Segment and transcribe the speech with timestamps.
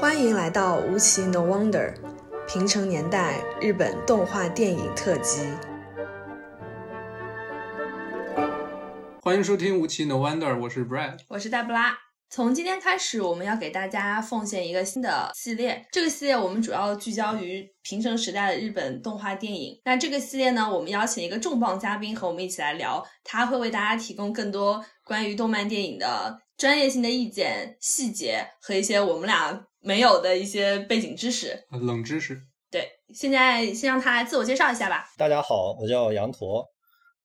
[0.00, 1.94] 欢迎来到无奇 No Wonder，
[2.48, 5.42] 平成年代日本动画电影特辑。
[9.20, 11.98] 欢迎收听无奇 No Wonder，我是 Brad，我是黛布拉。
[12.30, 15.86] 从今天开始，我们要给大家奉献一个新的系列。
[15.92, 19.78] 这个系列我们主要聚焦于平成时代的日本动画电影。
[19.84, 32.40] 那这个系列呢，我们邀请一个重磅嘉宾和我们一起来聊，他会为大家提供更多关于动漫电影的专业性的意见、细节和一些我们俩没有的一些背景知识、冷知识。
[32.70, 35.06] 对，现在先让他来自我介绍一下吧。
[35.16, 36.64] 大家好，我叫羊驼，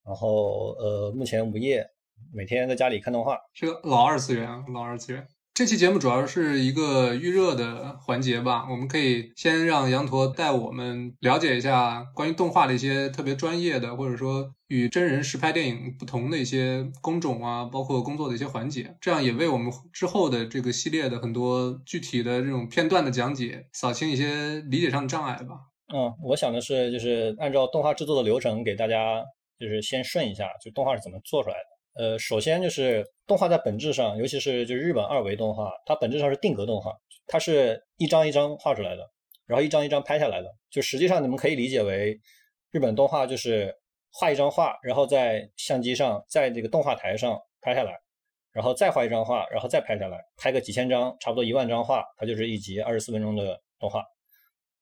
[0.05, 1.85] 然后呃，目前无业。
[2.33, 5.27] 每天在家里看动画，是个老二次元啊，老二次元。
[5.55, 25.55] 这期节目主要是一个预热的环节吧，我们可以先让羊驼带我们了解一下关于动画的一些特别专业的，或者说与真人实拍电影不同的一些工种啊，包括工作的一些环节，这样也为我们之后的这个系列的很多具体的这种片段的讲解扫清一些理解上的障碍吧。
[25.87, 29.23] 嗯，我想的是，就是按照动画制作的流程给大家，
[29.57, 31.74] 就是先顺一下，就动画是怎么做出来的。
[31.97, 36.93] 呃，首先就是动画在本质上，尤其是就是日本二维动画，它本质上是定格动画，
[37.25, 39.09] 它是一张一张画出来的，
[39.45, 40.55] 然后一张一张拍下来的。
[40.69, 42.19] 就实际上你们可以理解为，
[42.71, 43.73] 日本动画就是
[44.11, 47.97] 画一张画，然后在相机上，在这个动画台上拍下来，
[48.51, 54.03] 然后再画一张画，然后再拍下来，拍个几千张，差不多一万张画，它就是一集二十四分钟的动画，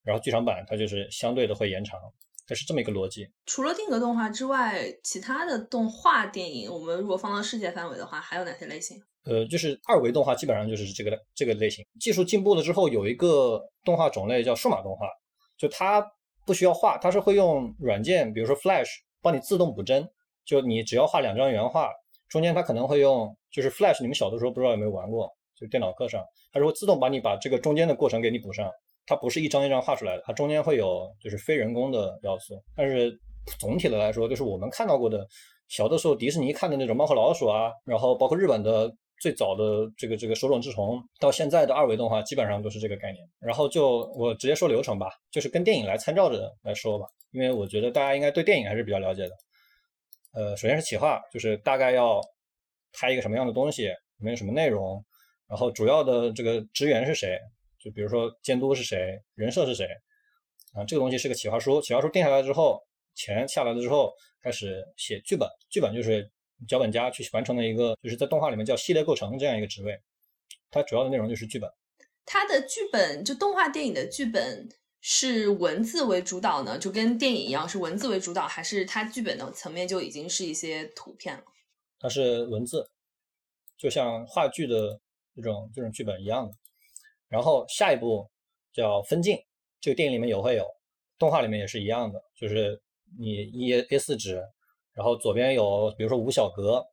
[0.02, 2.00] 然后剧场版它就是相对的会延长。
[2.48, 3.28] 它是这么一个逻辑。
[3.46, 8.98] 除了定格动画之外，其他的动画电影，我们如果放到世界范围的话，还有哪些类型？
[9.26, 11.86] 呃，就是二维动画，基本上就是这个这个类型。
[12.00, 15.08] 技术进步了之后，有一个动画种类叫数码动画，
[15.58, 16.06] 就它
[16.46, 18.90] 不需要画，它是会用软件，比如说 Flash，
[19.22, 20.06] 帮你自动补帧。
[20.46, 21.90] 就你只要画两张原画，
[22.28, 26.22] 中间它可能会用，就是 Flash，你们小的时候不知道有没有玩过，就电脑课上，
[26.52, 28.70] 它是会自动把你把这个中间的过程给你补上。
[29.06, 33.12] 它不是一张一张画出来的，它中间会有就是非人工的要素，但是
[33.60, 35.28] 总体的来说，就是我们看到过的
[35.68, 43.26] 小的时候迪士尼看的那种猫和老鼠啊，然后包括日本的最早的这个这个手冢治虫，到现在的二维动画基本上都是这个概念。
[43.40, 49.32] 然后就我直接说流程吧，就是跟电影来参照着来说吧，因为我觉得大家应该对电影还是比较了解的。
[50.34, 52.22] 呃，首先是企划，就是大概要
[52.94, 55.04] 拍一个什么样的东西，里面有什么内容，
[55.48, 57.38] 然后主要的这个职员是谁。
[57.84, 59.86] 就比如说监督是谁，人设是谁，
[60.74, 62.82] 啊，这个东西是个企划书，企划书定下来之后，
[63.14, 66.32] 钱下来了之后，开始写剧本，剧本就是
[66.66, 70.00] 脚本家去完成的一个，就是在动画里面叫系列构成这样一个职位，
[70.72, 71.70] 它主要的内容就是剧本。
[72.26, 74.70] 它的剧本就动画电影的剧本
[75.02, 81.44] 是文字为主导呢，就跟电影一样是文字为主导，还是它剧本的层面就已经是一些图片了？
[82.00, 82.90] 它是文字，
[83.78, 85.02] 就像话剧的
[85.36, 86.54] 这种这种剧本一样的。
[87.34, 88.30] 然后下一步
[88.72, 89.36] 叫分镜，
[89.82, 90.68] 这个电影里面也会有，
[91.18, 92.80] 动画里面也是一样的，就是
[93.20, 94.40] 你一 A 四纸，
[94.94, 96.86] 然后左边有比如说五小格，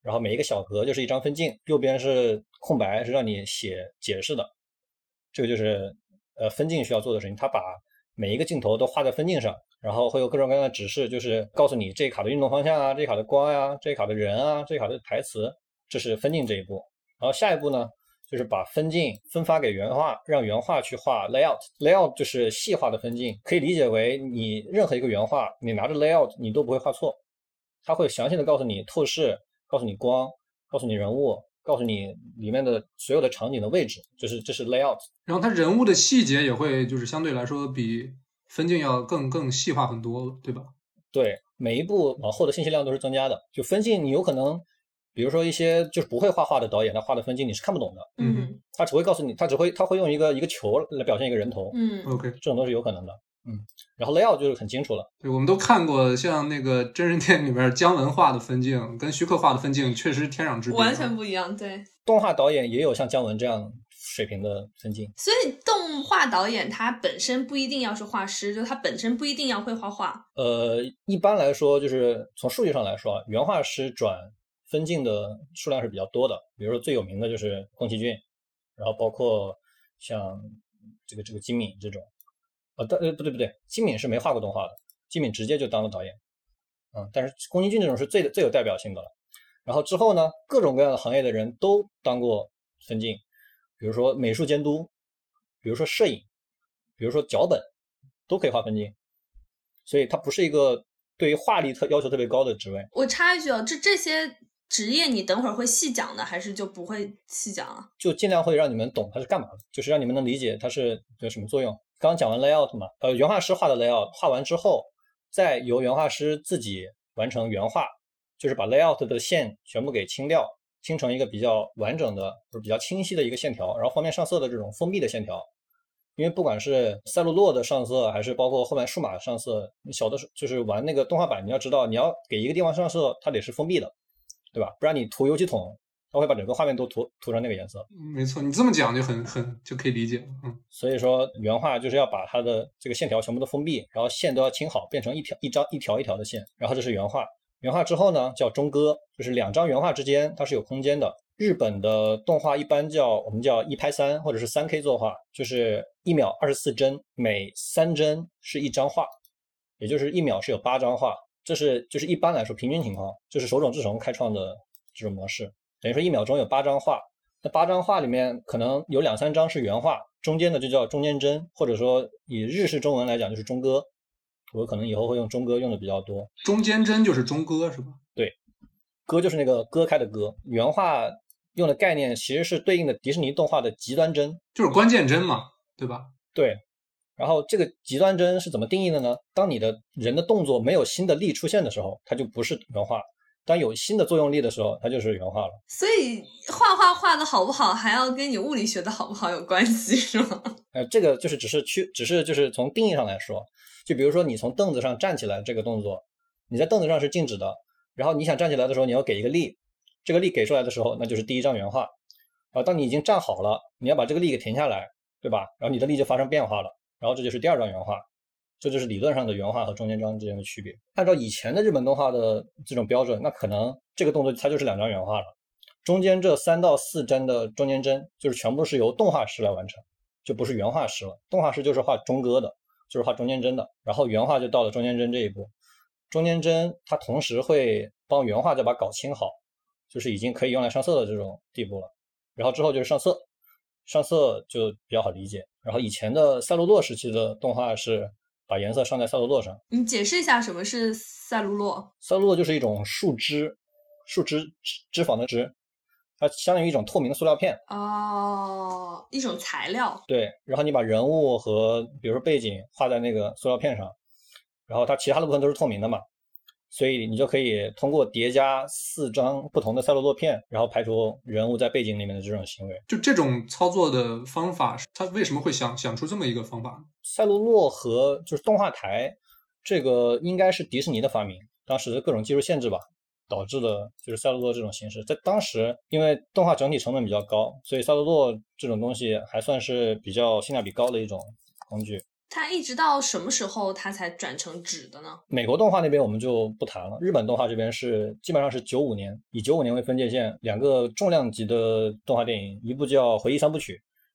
[0.00, 4.42] 然后每一个小格就是一张分镜，右边是空白，是让你写解释的，
[5.30, 5.94] 这个就是
[6.36, 7.36] 呃分镜需要做的事情。
[7.36, 7.60] 他把
[8.14, 15.52] 每一个镜头都画在分镜上，然后会有各种各样的指示，就是告诉你这一卡的运动方向啊，这一卡的光呀，这一卡的人啊，这一卡的台词，
[15.86, 16.82] 这是分镜这一步。
[17.20, 17.86] 然后下一步呢？
[18.32, 21.58] 就是把分镜分发给原画，让原画去画 layout。
[21.80, 27.14] layout 就是细化的分镜，可以理解为你任何一个原画，你拿着 layout，你都不会画错。
[27.84, 30.26] 它会详细的告诉你透视，告诉你光，
[30.66, 34.96] 告诉你人物，告诉你里面的所有的场景的位置，就是这是 layout。
[35.26, 38.08] 然后它人物的细节也会就是相对来说比
[38.46, 40.62] 分镜要更更细化很多，对吧？
[41.12, 43.38] 对，每一步往后的信息量都是增加的。
[43.52, 44.58] 就分镜，你有可能。
[45.14, 48.00] 比如说一些就是不会画画的导演，他画的分镜你是看不懂的。
[48.16, 51.70] 嗯，他只会告诉你，他只会他会用一个一个球来表现一个人头。
[51.74, 53.12] 嗯，OK，这种都是有可能的。
[53.44, 53.58] 嗯，
[53.96, 55.04] 然后 layout 就是很清楚了。
[55.20, 61.56] 对，我们都看过像那个真人电影里面姜文画的分镜，跟徐克画的分镜确实天壤之别，完全不一样。
[61.56, 65.12] 对，动画导演也有像姜文这样水平的分镜。
[65.16, 70.24] 所以动画导演他本身不一定要是画师，就他本身不一定要会画画。
[70.36, 74.16] 呃，一般来说，就是从数据上来说，原画师转。
[74.72, 78.16] 分镜的数量是比较多的，比如说最有名的就是宫崎骏，
[78.74, 79.54] 然后包括
[79.98, 80.42] 像
[81.06, 82.02] 这个这个金敏这种，
[82.76, 84.70] 呃，但呃不对不对，金敏是没画过动画的，
[85.10, 86.14] 金敏直接就当了导演，
[86.96, 89.14] 嗯，但是宫崎骏这种是最最有代表性的了。
[89.62, 92.50] 然后之后呢，各种各样的行业的人都当过
[92.88, 93.14] 分镜，
[93.76, 94.90] 比如说美术监督，
[95.60, 96.18] 比如说摄影，
[96.96, 97.60] 比如说脚本，
[98.26, 98.94] 都可以画分镜，
[99.84, 100.82] 所以它不是一个
[101.18, 102.82] 对于画力特要求特别高的职位。
[102.92, 104.34] 我插一句哦，这这些。
[104.72, 107.90] 职业你等会儿会细讲的，还是就不会细讲了？
[107.98, 111.70] 就尽量会让你们懂它是干嘛的，就是让你们能理解它是有什么作用。
[111.98, 114.82] 刚刚讲完 layout 嘛，呃，原画师画的 layout 画完之后，
[115.30, 116.86] 再由原画师自己
[117.16, 117.84] 完成原画，
[118.38, 120.48] 就是把 layout 的线全部给清掉，
[120.80, 125.38] 清成一个比较完整的或者比较清晰的一个线条，然后方便上色的这种封闭的线条。
[126.16, 133.92] 因为不管是赛璐珞的上色，还是包括后面数码上色，小的时就是玩那个动画版，你要知道，你要给一个地方上色，它得是封闭的，
[134.52, 134.70] 对吧？
[134.78, 135.78] 不然你涂油漆桶，
[136.10, 137.86] 它会把整个画面都涂涂成那个颜色。
[138.14, 140.24] 没错，你这么讲就很很就可以理解了。
[140.44, 147.24] 嗯，所以说原画就是要把它的这个线条全部都封闭，然后线都要清好，变成一条一张一条一条的线，然后这是原画。
[147.60, 151.14] 原画之后呢，叫中割，就是两张原画之间它是有空间的。
[151.36, 159.06] 日本的动画一般叫我们叫一拍三或者是三 K 作画，就是一秒二十四帧，每三帧是一张画，
[159.78, 161.14] 也就是一秒是有八张画。
[161.44, 164.56] 这是就是一般来说平均情况，就是手冢治虫开创的
[164.94, 167.00] 这种模式，等于说一秒钟有八张画。
[167.42, 173.84] 那八张画里面可能有两三张是原画，中间的就叫中间帧，或者说以日式中文来讲就是中歌。
[174.52, 176.30] 我可能以后会用中歌用的比较多。
[176.44, 177.88] 中间帧就是中歌是吧？
[178.14, 178.32] 对，
[179.06, 181.08] 歌就是那个割开的歌，原画。
[181.54, 186.06] 用的概念其实是对应的迪士尼动画的极端帧，就是关键帧嘛，对吧？
[186.32, 186.56] 对。
[187.22, 189.14] 然后这个极端帧是怎么定义的呢？
[189.32, 192.98] 当你的人的动作没有新的力出现的时候，它就不是原画；
[193.44, 195.52] 当有新的作用力的时候，它就是原画了。
[195.68, 196.20] 所以
[196.52, 200.42] 画画画的好不好，还要跟你物理学的好不好有关系，是吗？
[200.72, 203.46] 呃，这个就是只是去，只是就是从定义上来说，
[203.86, 206.02] 就比如说你从凳子上站起来这个动作，
[206.48, 207.54] 你在凳子上是静止的，
[207.94, 209.56] 然后你想站起来的时候，你要给一个力。
[210.02, 211.86] 这个力给出来的时候，那就是第一张原画。
[212.50, 214.88] 啊，当你已经站好了，你要把这个力给停下来，
[215.20, 215.46] 对吧？
[215.60, 216.68] 然后你的力就发生变化了，
[217.02, 217.98] 然后这就是第二张原画。
[218.60, 220.72] 这就是理论上的原画和中间章之间的区别。
[220.94, 225.26] 按照以前的日本动画的这种标准，那可能这个动作它就是两张原画了。
[225.82, 229.82] 中间这三到四帧的中间帧，就是全部是由动画师来完成，
[230.22, 231.20] 就不是原画师了。
[231.28, 232.54] 动画师就是画中割的，
[232.88, 233.68] 就是画中间帧的。
[233.82, 235.50] 然后原画就到了中间帧这一步。
[236.08, 239.28] 中间帧它同时会帮原画再把稿清好。
[239.88, 241.94] 就是已经可以用来上色的这种地步了，
[242.34, 243.14] 然后之后就是上色，
[243.84, 245.44] 上色就比较好理解。
[245.62, 248.10] 然后以前的赛璐珞时期的动画是
[248.46, 249.56] 把颜色上在赛璐珞上。
[249.68, 251.88] 你解释一下什么是赛璐珞？
[252.00, 253.56] 赛璐珞就是一种树脂，
[254.06, 254.44] 树脂
[254.90, 255.54] 脂肪的脂，
[256.18, 257.56] 它相当于一种透明的塑料片。
[257.68, 260.02] 哦，一种材料。
[260.06, 263.88] 对，然后你把人物和比如说背景画在那个塑料片上，
[264.66, 265.98] 然后它其他的部分都是透明的嘛。
[266.74, 272.74] 所以你就可以通过叠加四张不同的赛璐珞片，然后排除人物在背景里面的这种行为。
[272.88, 276.82] 就这种操作的方法，他为什么会想想出这么一个方法？
[277.02, 279.14] 赛璐珞和就是动画台，
[279.62, 281.36] 这个应该是迪士尼的发明。
[281.66, 282.78] 当时各种技术限制吧，
[283.28, 285.04] 导致的就是赛璐珞这种形式。
[285.04, 291.20] 在当时，因为动画整体成本比较高，所以赛璐珞这种东西还算是比较性价比高的一种
[291.68, 292.02] 工具。
[292.34, 295.20] 它一直到什么时候它才转成纸的呢？
[295.28, 303.74] 美国动画那边我们就不谈了，日本动画这边是基本上是九五年，以九五年为分界线，两个重量级的动画电影，一部叫《回忆三部曲》，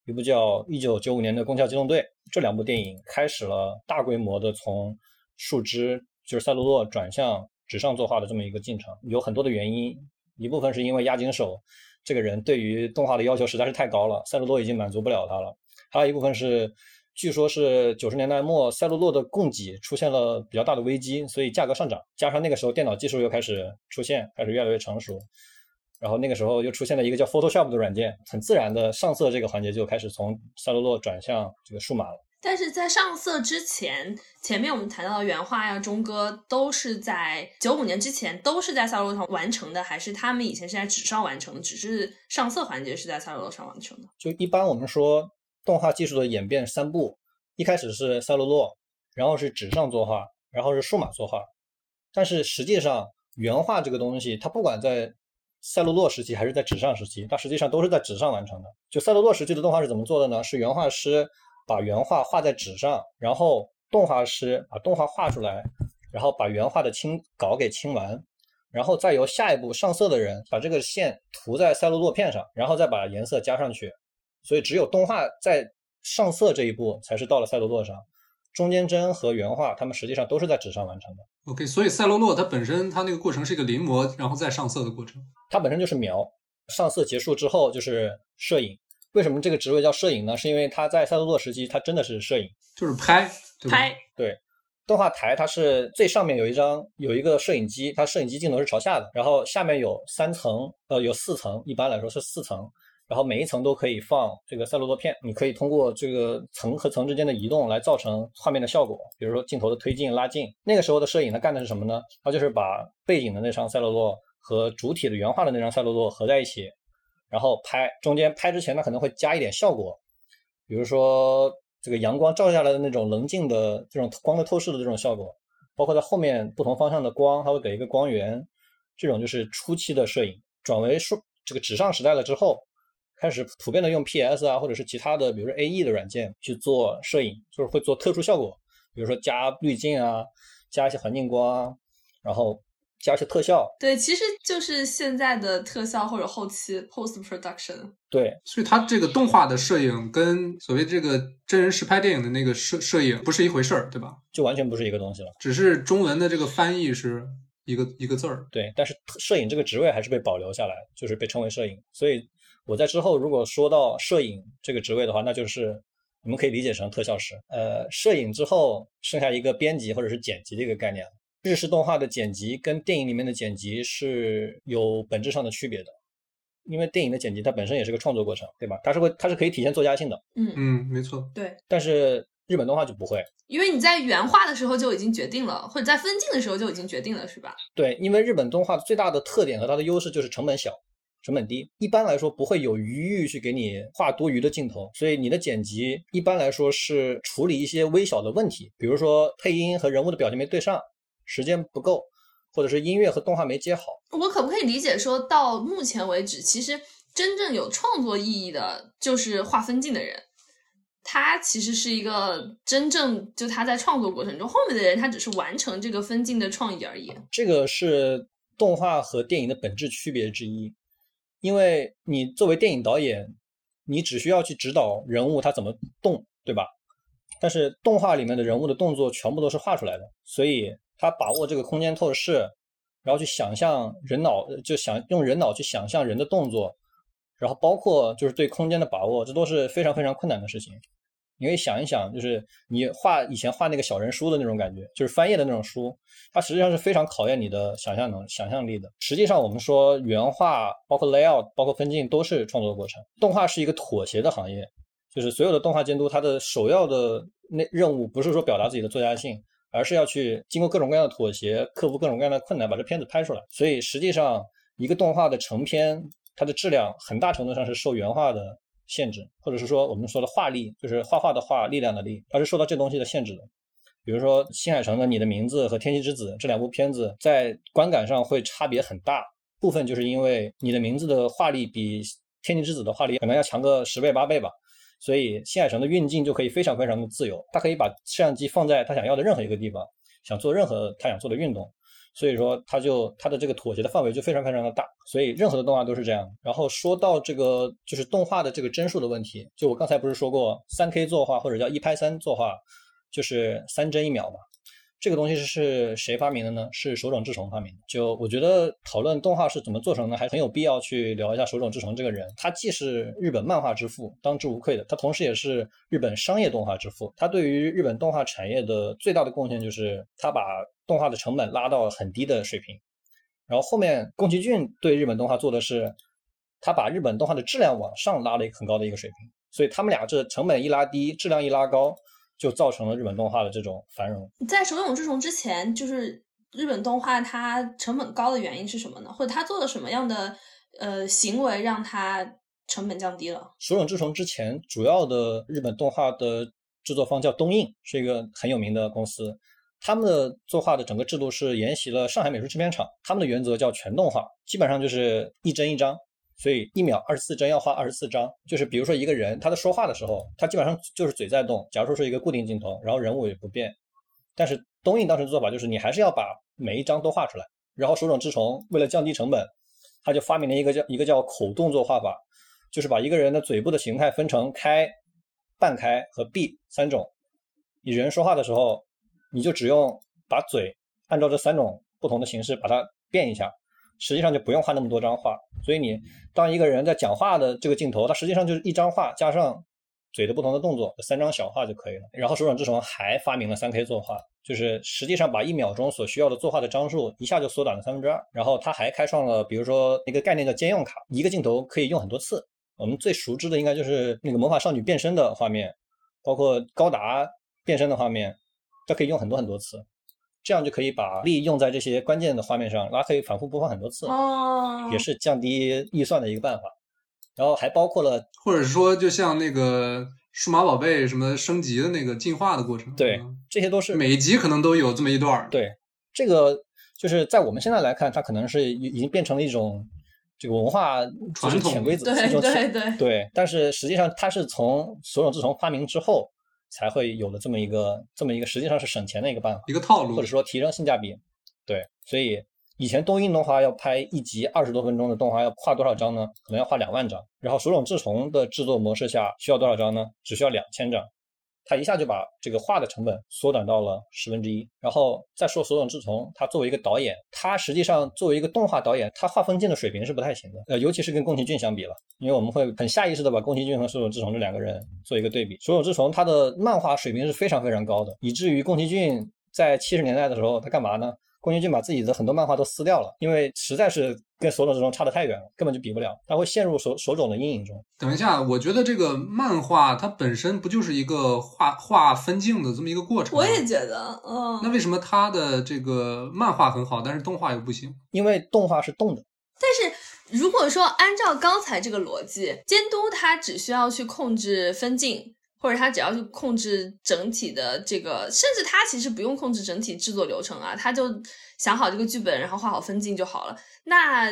[0.10, 2.00] 一部叫一九九五年的《攻壳机动队》，
[2.32, 4.98] 这两部电影开始了大规模的从
[5.36, 9.96] 树脂就是赛璐珞转向纸上作画的这么一个进程，有很多的原因，
[10.38, 11.62] 一部分是因为押井守
[12.04, 15.56] 这个人对于动画的要求实在是太高了，赛璐珞已经满足不了他了，
[15.92, 16.74] 还有一部分是。
[17.18, 22.00] 据说，是九十年代末，赛璐珞的供给出现了比较大的危机，所以价格上涨。
[22.16, 25.20] 加上那个时候电脑技术又开始出现，开始越来越成熟，
[26.00, 32.24] 然后那个时候又出现了一个叫 Photoshop 的软件，很自然的上色这个环节就开始从赛璐珞转向这个数码了。
[32.40, 44.08] 但是在上色之前，前面我们谈到的原画呀、中哥都是在九五年之前都是在赛璐珞上完成的，还是他们以前是在纸上完成的，只是上色环节是在赛璐珞上完成的？
[44.20, 45.32] 就一般我们说。
[45.68, 47.18] 动画技术的演变三步，
[47.58, 48.74] 一开始是赛璐珞，
[49.14, 51.44] 然后是纸上作画，然后是数码作画。
[52.14, 53.06] 但是实际上，
[53.36, 55.14] 原画这个东西，它不管在
[55.60, 58.70] 赛璐珞时期还是在纸上时期，它实际上都是在纸上完成的。
[58.90, 60.42] 就赛璐珞时期的动画是怎么做的呢？
[60.42, 61.28] 是原画师
[61.68, 65.62] 把原画画在纸上，然后动画师把动画画出来，
[66.10, 68.18] 然后把原画的清稿给清完，
[68.72, 73.92] 然后再由下一步上色的人把这个线涂在赛璐珞片上，然后再把颜色加上去。
[74.48, 75.70] 所以只有动画在
[76.04, 77.98] 上色这一步才是到了赛璐珞上，
[78.54, 81.24] 中间帧和原画它们实际上都是在纸上完成的。
[81.52, 85.22] OK，所以赛罗诺它本身它那个过程是一个临摹，然后再上色的过程。
[85.50, 86.26] 它本身就是描，
[86.70, 88.80] 上色结束之后就是摄影。
[89.12, 90.38] 为什么这个职位叫摄影呢？
[90.38, 93.30] 是因为它在赛璐珞时期它真的是摄影，就是拍，
[93.70, 93.94] 拍。
[94.16, 94.38] 对，
[94.86, 102.70] 动画台它是最上面有一张有一个摄影机，它摄影机镜头是朝下的，然后下面有三层，呃，有四层，一般来说是四层，
[103.08, 110.48] 然后每一层都可以放这个赛璐珞片，你可以通过这个层和层之间的移动来造成画面的效果，比如说镜头的推进、拉近。
[110.64, 112.02] 那个时候的摄影它干的是什么呢？
[112.24, 116.70] 它就是把背景的那张赛璐珞和主体的原画的那张赛璐珞合在一起，
[117.30, 117.90] 然后拍。
[118.02, 119.98] 中间拍之前它可能会加一点效果，
[120.68, 121.52] 比如说。
[121.80, 125.34] 这个阳光照下来的那种棱镜的这种光的透视的这种效果，
[125.74, 128.46] 包括在后面不同方向的光，它会给一个光源，
[128.98, 130.34] 这种就是初期的摄影。
[130.64, 132.62] 转为数这个纸上时代了之后，
[133.20, 138.58] 开始普遍的用 PS 啊，或者是其他的，比如说 AE 的软件去做摄影，就是会做特殊效果，
[138.94, 140.24] 比如说加滤镜啊，
[140.70, 141.74] 加一些环境光啊，
[142.22, 142.62] 然后。
[143.00, 147.94] 加一些特效，对，其实就是现在的特效或者后期 post production。
[148.10, 154.16] 对，所以它这个动画的摄影跟所谓这个真人实拍电影的那个摄摄影不是一回事儿，对吧？
[154.34, 155.32] 就完全不是一个东西了。
[155.40, 157.24] 只是中文的这个翻译是
[157.66, 158.48] 一个一个字儿。
[158.52, 161.80] 对，但是摄影这个职位还是被保留下来，就是被称为摄影。
[161.94, 162.28] 所以
[162.68, 165.82] 我在之后如果说到摄影这个职位的话，那就是
[166.22, 167.34] 你们可以理解成特效师。
[167.48, 171.06] 呃，摄影之后剩下一个编辑或者是剪辑的一个概念。
[171.44, 175.86] 日式动画的剪辑跟电影里面的剪辑是有本质上的区别的，
[176.66, 178.78] 因为电影的剪辑它本身也是个创作过程，对吧？
[178.84, 180.22] 它是会它是可以体现作家性的。
[180.36, 181.30] 嗯嗯，没错。
[181.34, 181.56] 对。
[181.70, 187.56] 但是日本动画就不会，因为你在原画的时候就已经决定了，或者在分镜的时候就已经决定了，是吧？
[187.74, 190.74] 对，因为日本动画最大的特点和它的优势就是成本小、
[191.22, 200.80] 成本低，一般来说不会有余裕去给你画多余的镜头，所以你的剪辑一般来说是处理一些微小的问题，比如说配音和人物的表情没对上。
[201.30, 202.02] 时间不够，
[202.54, 203.84] 或者是音乐和动画没接好。
[204.12, 206.80] 我可不可以理解说到目前为止，其实
[207.14, 210.18] 真正有创作意义的就是画分镜的人，
[211.04, 217.14] 他其实是一个真正就他在创作过程中，后面的人他只是完成这个分镜的创意而已。
[217.30, 218.26] 这个是
[218.58, 220.74] 动画和电影的本质区别之一，
[221.48, 223.26] 因为你作为电影导演，
[223.86, 226.68] 你只需要去指导人物他怎么动，对吧？
[227.40, 230.76] 但是动画里面的人物的动作全部都是画出来的，所以。
[231.00, 232.40] 他把握这个空间透视，
[233.04, 236.76] 然后去想象人脑，就想用人脑去想象人的动作，
[237.38, 240.74] 然后包括就是对空间的把握，这都是非常非常困难的事情。
[241.38, 245.98] 你可以想一想，就是你画以前画那个小人书的那种感觉，就是翻页的那种书，
[246.32, 248.92] 它实际上是非常考验你的想象能、想象力的。
[249.00, 253.02] 实际上，我们说原画、包括 layout、包括分镜都是创作过程。
[253.20, 254.68] 动画是一个妥协的行业，
[255.14, 259.42] 就是所有的动画监督，他的首要的那任务不是说表达自己的作家性。
[259.70, 263.42] 而是要去经过各种各样的妥协，克服各种各样的困难，把这片子拍出来。
[263.50, 264.42] 所以实际上，
[264.78, 266.02] 一个动画的成片，
[266.38, 268.42] 它的质量很大程度上是受原画的
[268.88, 273.44] 限制，或者是说我们说的画力，就是画画的画，力量的力，它是受到这东西的限制的。
[274.04, 279.22] 比如说新海诚的《你的名字》和《天气之子》这两部片子，在观感上会差别很大，
[279.60, 282.02] 部分就是因为《你的名字》的画力比
[282.42, 284.50] 《天气之子》的画力可能要强个十倍八倍吧。
[285.00, 289.86] 所以新海诚的运镜就可以非常非常的自由，他可以把摄像机放在他想要的任何一个地方，
[290.24, 291.72] 想做任何他想做的运动。
[292.18, 294.84] 所以说，他就他的这个妥协的范围就非常非常的大。
[295.06, 296.28] 所以任何的动画都是这样。
[296.42, 302.56] 然后说到这个就是动画的这个帧数的问题，就我刚才不是说过，三 K 作画或者叫一拍三作画，
[303.12, 304.40] 就是三帧一秒嘛。
[305.00, 306.68] 这个东西是谁发明的呢？
[306.72, 307.82] 是手冢治虫发明的。
[307.88, 312.28] 就我觉得讨论动画是怎么做成的，还很有必要去聊一下手冢治虫这个人。
[312.36, 317.14] 他既是日本漫画之父，当之无愧的，他同时也是日本商业动画之父。
[317.16, 320.42] 他对于日本动画产业的最大的贡献就是他把
[320.88, 322.76] 动画的成本拉到很低的水平。
[323.46, 325.94] 然后后面宫崎骏对日本动画做的是，
[326.60, 329.32] 他把日本动画的质量往上拉了一个很高的一个水平。
[329.52, 331.96] 所以他们俩这成本一拉低，质量一拉高。
[332.38, 334.30] 就造成了日本动画的这种繁荣。
[334.48, 339.12] 在手冢治虫之前，就是日本动画它成本高的原因是什么呢？
[339.12, 340.38] 或者它做了什么样的
[340.80, 342.36] 呃行为让它
[342.68, 343.52] 成本降低了？
[343.60, 346.46] 手冢治虫之前主要的日本动画的
[346.84, 349.38] 制作方叫东映，是一个很有名的公司。
[349.80, 355.96] 他们的作画的整个制度是沿袭了上海美术制片厂，他们的原则叫全动画，基本上就是一帧一张。
[356.38, 361.68] 所以一秒二十四帧要画二十四张，就是比如说一个人他在说话的时候，他基本上就是嘴在动。
[361.72, 363.74] 假如说是一个固定镜头，然后人物也不变，
[364.36, 367.46] 但是东映当时的做法就是你还是要把每一张都画出来。
[367.74, 369.44] 然后手冢治虫为了降低成本，
[370.04, 372.16] 他就发明了一个叫一个叫口动作画法，
[372.72, 374.88] 就是把一个人的嘴部的形态分成开、
[375.60, 377.04] 半开和闭三种。
[377.82, 378.84] 你人说话的时候，
[379.32, 379.90] 你就只用
[380.28, 380.76] 把嘴
[381.08, 383.52] 按照这三种不同的形式把它变一下。
[384.00, 386.00] 实际上就不用画那么多张画，所以你
[386.34, 389.64] 当一个人在讲话的这个镜头，它实际上就是一张画加上
[390.14, 392.04] 嘴的不同的动作，三张小画就可以了。
[392.12, 398.20] 然后手冢治虫还发明了三 K 作画，就是实际上把一秒钟所需要的作画的张数一下就缩短了三分之二。
[398.32, 402.44] 然后他还开创了，比如说一个概念叫兼用卡，一个镜头可以用很多次。
[402.78, 405.74] 我们最熟知的应该就是那个魔法少女变身的画面，
[406.24, 407.28] 包括高达
[407.64, 408.36] 变身的画面，
[408.88, 409.84] 都可以用很多很多次。
[410.48, 416.62] 这样就可以把力用在这些关键的画面上，然后可以反复播放很多次，哦，也是降低预算的一个办法。
[417.36, 425.50] 然后还包括了，或者说就像那个数码宝贝什么升级的那个进化的过程，对嗯，这些都是每一集可能都有这么一段儿。
[425.52, 425.70] 对
[426.14, 426.58] 这个，
[426.98, 429.86] 就是在我们现在来看，它可能是已已经变成了一种
[430.40, 433.30] 这个文化就是传统潜规则，对是一种对对，对。
[433.34, 436.32] 但是实际上，它是从手冢治虫发明之后，
[436.70, 441.16] 才会有了这么一个这么一个，实际上是省钱的一个办法，一个套路，或者说提升性价比。
[441.66, 442.42] 对，所以
[442.78, 446.28] 以前东映动画要拍一集二十多分钟的动画，要画多少张呢？
[446.44, 447.20] 可能要画两万张。
[447.40, 450.06] 然后手冢治虫的制作模式下需要多少张呢？
[450.24, 451.04] 只需要两千张。
[451.68, 454.68] 他一下就把这个画的成本缩短到了十分之一。
[454.80, 460.64] 然后再说手冢治虫，他作为一个导演，他实际上作为一个动画导演，他画分镜的水平是不太行的。
[460.68, 465.58] 呃，尤其是跟宫崎骏相比了，因为我们会很下意识的把宫崎骏和手冢治虫这两个人做一个对比。
[465.60, 469.20] 手冢治虫他的漫画水平是非常非常高的，以至于宫崎骏
[469.52, 471.14] 在七十年代的时候，他干嘛呢？
[471.48, 477.82] 宫崎骏把自己的很多漫画都撕掉了，因为实在是跟手冢治虫差得太远了，根本就比不了，他会陷入手手冢的阴影中。
[477.98, 483.38] 等一下，我觉得这个漫画它本身不就是一个画画分镜的这么一个过程？
[483.38, 487.96] 我也觉得，嗯，那为什么他的这个漫画很好，但是动画又不行？
[488.12, 489.24] 因为动画是动的，
[489.58, 501.22] 但是如果说按照刚才这个逻辑，监督他只需要去控制分镜，或者他只要去控制整体的这个，甚至他其实不用控制整体制作流程啊，他就
[501.58, 503.56] 想好这个剧本，然后画好分镜就好了。
[503.86, 504.32] 那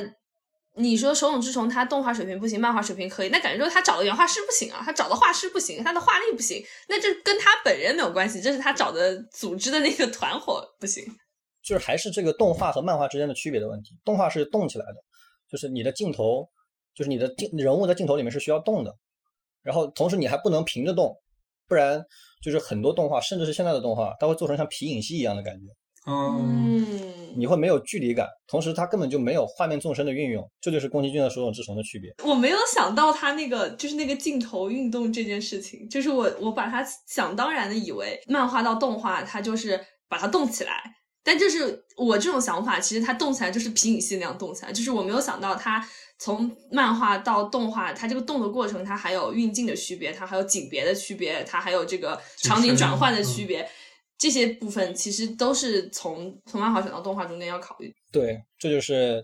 [0.77, 11.03] 你说手冢治虫他动画水平不行，漫画水平可以，那感觉说他找的原画师不行啊，他找的画师不行，他的画力不行，那这跟他本人没有关系，这是他找的组织的那个团伙不行。
[11.63, 13.98] 就是还是这个动画和漫画之间的区别的问题。
[14.03, 14.96] 动画是动起来的，
[15.50, 16.48] 就是你的镜头，
[16.94, 18.94] 就是你的镜人物在镜头里面是需要动的，
[19.65, 21.13] 然后同时你还不能平着动，
[21.67, 22.05] 不然
[22.41, 25.65] 就是很多动画，甚至是现在的动画，它会做成像皮影戏一样的感觉，
[26.08, 32.13] 嗯，嗯，你会没有距离感，同时它根本就没有画面纵深的运用，这就是宫崎骏的手冢治虫的区别。
[32.23, 40.71] 我没有想到他那个就是那个镜头运动这件事情，就是我我把它想当然的以为漫画到动画，它就是把它动起来。
[41.28, 45.84] 但就是我这种想法，其实它动起来就是皮影戏那样动起来，就是我没有想到它
[46.17, 53.69] 从漫画到动画，它这个动的过程，它还有运镜的区别，它还有景别的区别，它还有这个场景转换的区别，
[54.17, 57.93] 这些部分其实都是从从漫画转到动画中间要考虑。
[58.12, 59.21] 对，这就是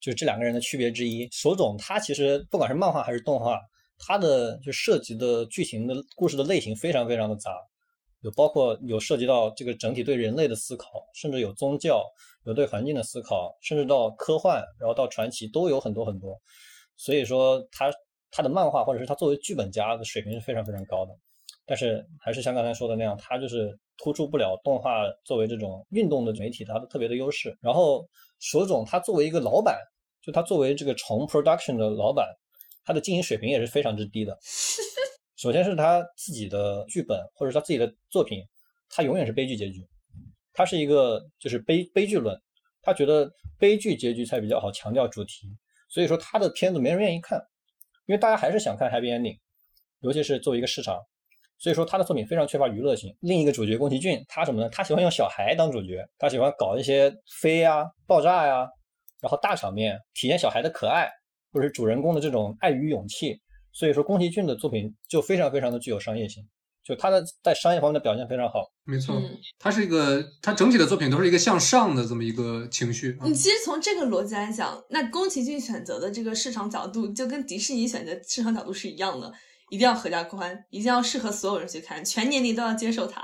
[0.00, 1.28] 就是这两个人的区别之一。
[1.30, 3.56] 手冢他其实不管是漫画还是动画，
[3.96, 7.52] 他的就涉及的剧情的故事的类型非常非常的杂，
[8.22, 12.04] 有包括有涉及到这个整体对人类的思考，甚至有宗教，
[12.44, 16.40] 有对环境的思考，甚至到科幻，然后到传奇都有很多很多。
[16.96, 17.92] 所以说他
[18.30, 21.12] 他的漫画或者是他作为剧本家的水平是非常非常高的。
[21.64, 27.56] 但是还是像刚才说的那样，他就是突出不了动画作为这种运动的媒体它的特别的优势。
[27.60, 28.04] 然后
[28.40, 29.78] 手冢他作为一个老板，
[30.20, 32.28] 就他作为这个虫 production 的老板，
[32.84, 34.36] 他的经营水平也是非常之低的。
[35.36, 38.42] 首先是他自己的剧本或者是他自己的作品，
[38.88, 39.86] 他永远是悲剧结局，
[40.52, 42.40] 他是一个就是悲悲剧论，
[42.82, 45.48] 他觉得悲剧结局才比较好强调主题，
[45.88, 47.40] 所以说他的片子没人愿意看，
[48.06, 49.38] 因为大家还是想看 happy ending，
[50.00, 50.98] 尤其是作为一个市场。
[51.58, 53.16] 所以说他的作品非常缺乏娱乐性。
[53.20, 54.68] 另一个主角宫崎骏，他什么呢？
[54.70, 58.68] 他喜欢用小孩当主角，他喜欢搞一些飞呀、爆炸呀，
[59.20, 61.08] 然后大场面，体现小孩的可爱，
[61.52, 63.40] 或者是主人公的这种爱与勇气。
[63.70, 66.44] 所以说宫崎骏的作品就非常非常的具有商业性，
[66.84, 68.70] 就他的在商业方面的表现非常好。
[68.84, 73.16] 没错，嗯它是一个，他整体的作品都是一个向上的这么一个情绪。
[73.20, 79.32] 啊你其实从这个逻辑来讲，那宫崎骏选择的这个市场角度，就跟迪士尼选择市场角度是一样的，
[79.70, 83.22] 一定要合家欢，一定要适合所有人去看，全年龄都要接受它。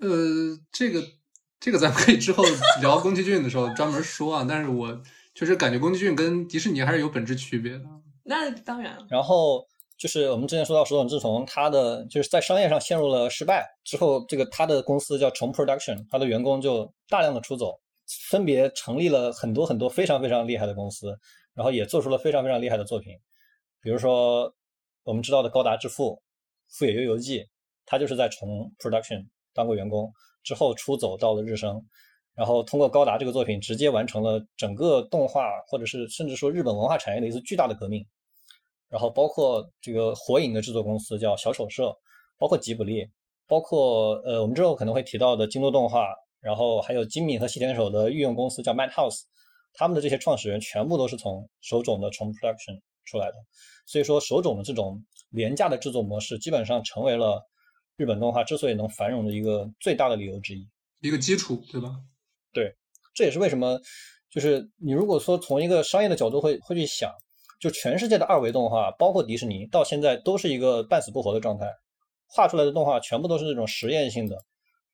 [0.00, 1.04] 呃，这个
[1.60, 2.42] 这个咱们可以之后
[2.80, 4.44] 聊宫崎骏的时候专门说啊。
[4.48, 5.00] 但是我
[5.34, 7.82] 确实感觉宫崎骏跟迪士尼还是有本质区别的。
[8.24, 9.66] 那当然了，然后
[10.00, 17.78] 就是我们之前说到手冢治虫，他的就是在商业上陷入了失败之后，这个他的公司叫虫 Production，他的员工就大量的出走，
[18.30, 21.14] 分别成立了很多很多非常非常厉害的公司，
[21.52, 23.12] 然后也做出了非常非常厉害的作品，
[23.82, 24.50] 比如说
[25.04, 26.18] 我们知道的高达之父
[26.78, 27.40] 《富野悠游记》，
[27.84, 30.10] 他就是在虫 Production 当过员工，
[30.42, 31.78] 之后出走到了日升。
[32.34, 38.02] 然后通过高达这个作品，直接完成了整个动画或者是甚至说日本文化产业的一次巨大的革命。
[38.90, 41.96] 然后包括这个火影的制作公司叫小丑社，
[42.36, 43.08] 包括吉卜力，
[43.46, 49.20] 包括呃我们之后可能会提到的京都动画，然后还有金敏和细田守的御用公司叫 Madhouse，
[49.72, 53.34] 他们的这些创始人全部都是从手冢的重 production 出来的，
[53.86, 55.00] 所以说手冢的这种
[55.30, 57.40] 廉价的制作模式，基本上成为了
[57.96, 60.68] 日本动画之所以能繁荣的一个最大的理由之一。
[61.00, 61.94] 一个基础，对吧？
[62.52, 62.74] 对，
[63.14, 63.80] 这也是为什么，
[64.28, 67.12] 就是你如果说从一个商业的角度会会去想，
[67.60, 71.66] 就全世界的二维动画，包括迪士尼，到现在都是一个半死不活的状态，
[72.26, 74.36] 画出来的动画全部都是那种实验性的、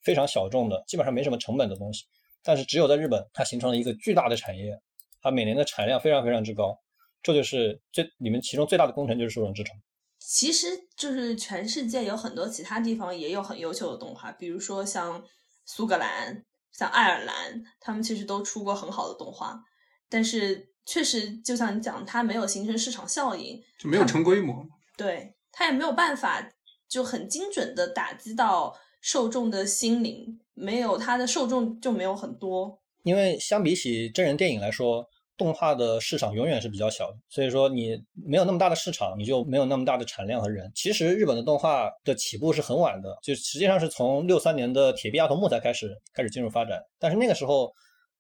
[0.03, 2.05] 非常小众的，基本上没什么成本的东西。
[2.43, 4.79] 但是只有在日本，它形成了一个巨大的产业，
[5.23, 6.79] 它每年的产量非常非常之高，
[7.23, 9.75] 这就是这里面其中最大的功臣就是手冢治虫。
[10.19, 15.25] 其实就是全世界有很多其他地方也有很优秀的动画，比如说像。
[15.69, 19.61] 苏格兰、像爱尔兰，他们其实都出过很好的动画，
[20.09, 24.65] 但是确实就像你讲，它没有形成市场效应，就没有成规模。
[24.97, 26.49] 对，它也没有办法
[26.89, 32.79] 就很精准的打击到受众的心灵，没有它的受众就没有很多。
[33.03, 35.07] 因为相比起真人电影来说。
[35.39, 37.95] 动画的市场永远是比较小的，所以说你
[38.27, 40.73] 没有那么大的市场，你就没有那么大的产量和人。
[40.75, 46.81] 其实日本的动画的起步是很晚的，就实际上是从六三年的《铁臂阿童木》才开始开始进入发展。
[46.99, 47.71] 但是那个时候，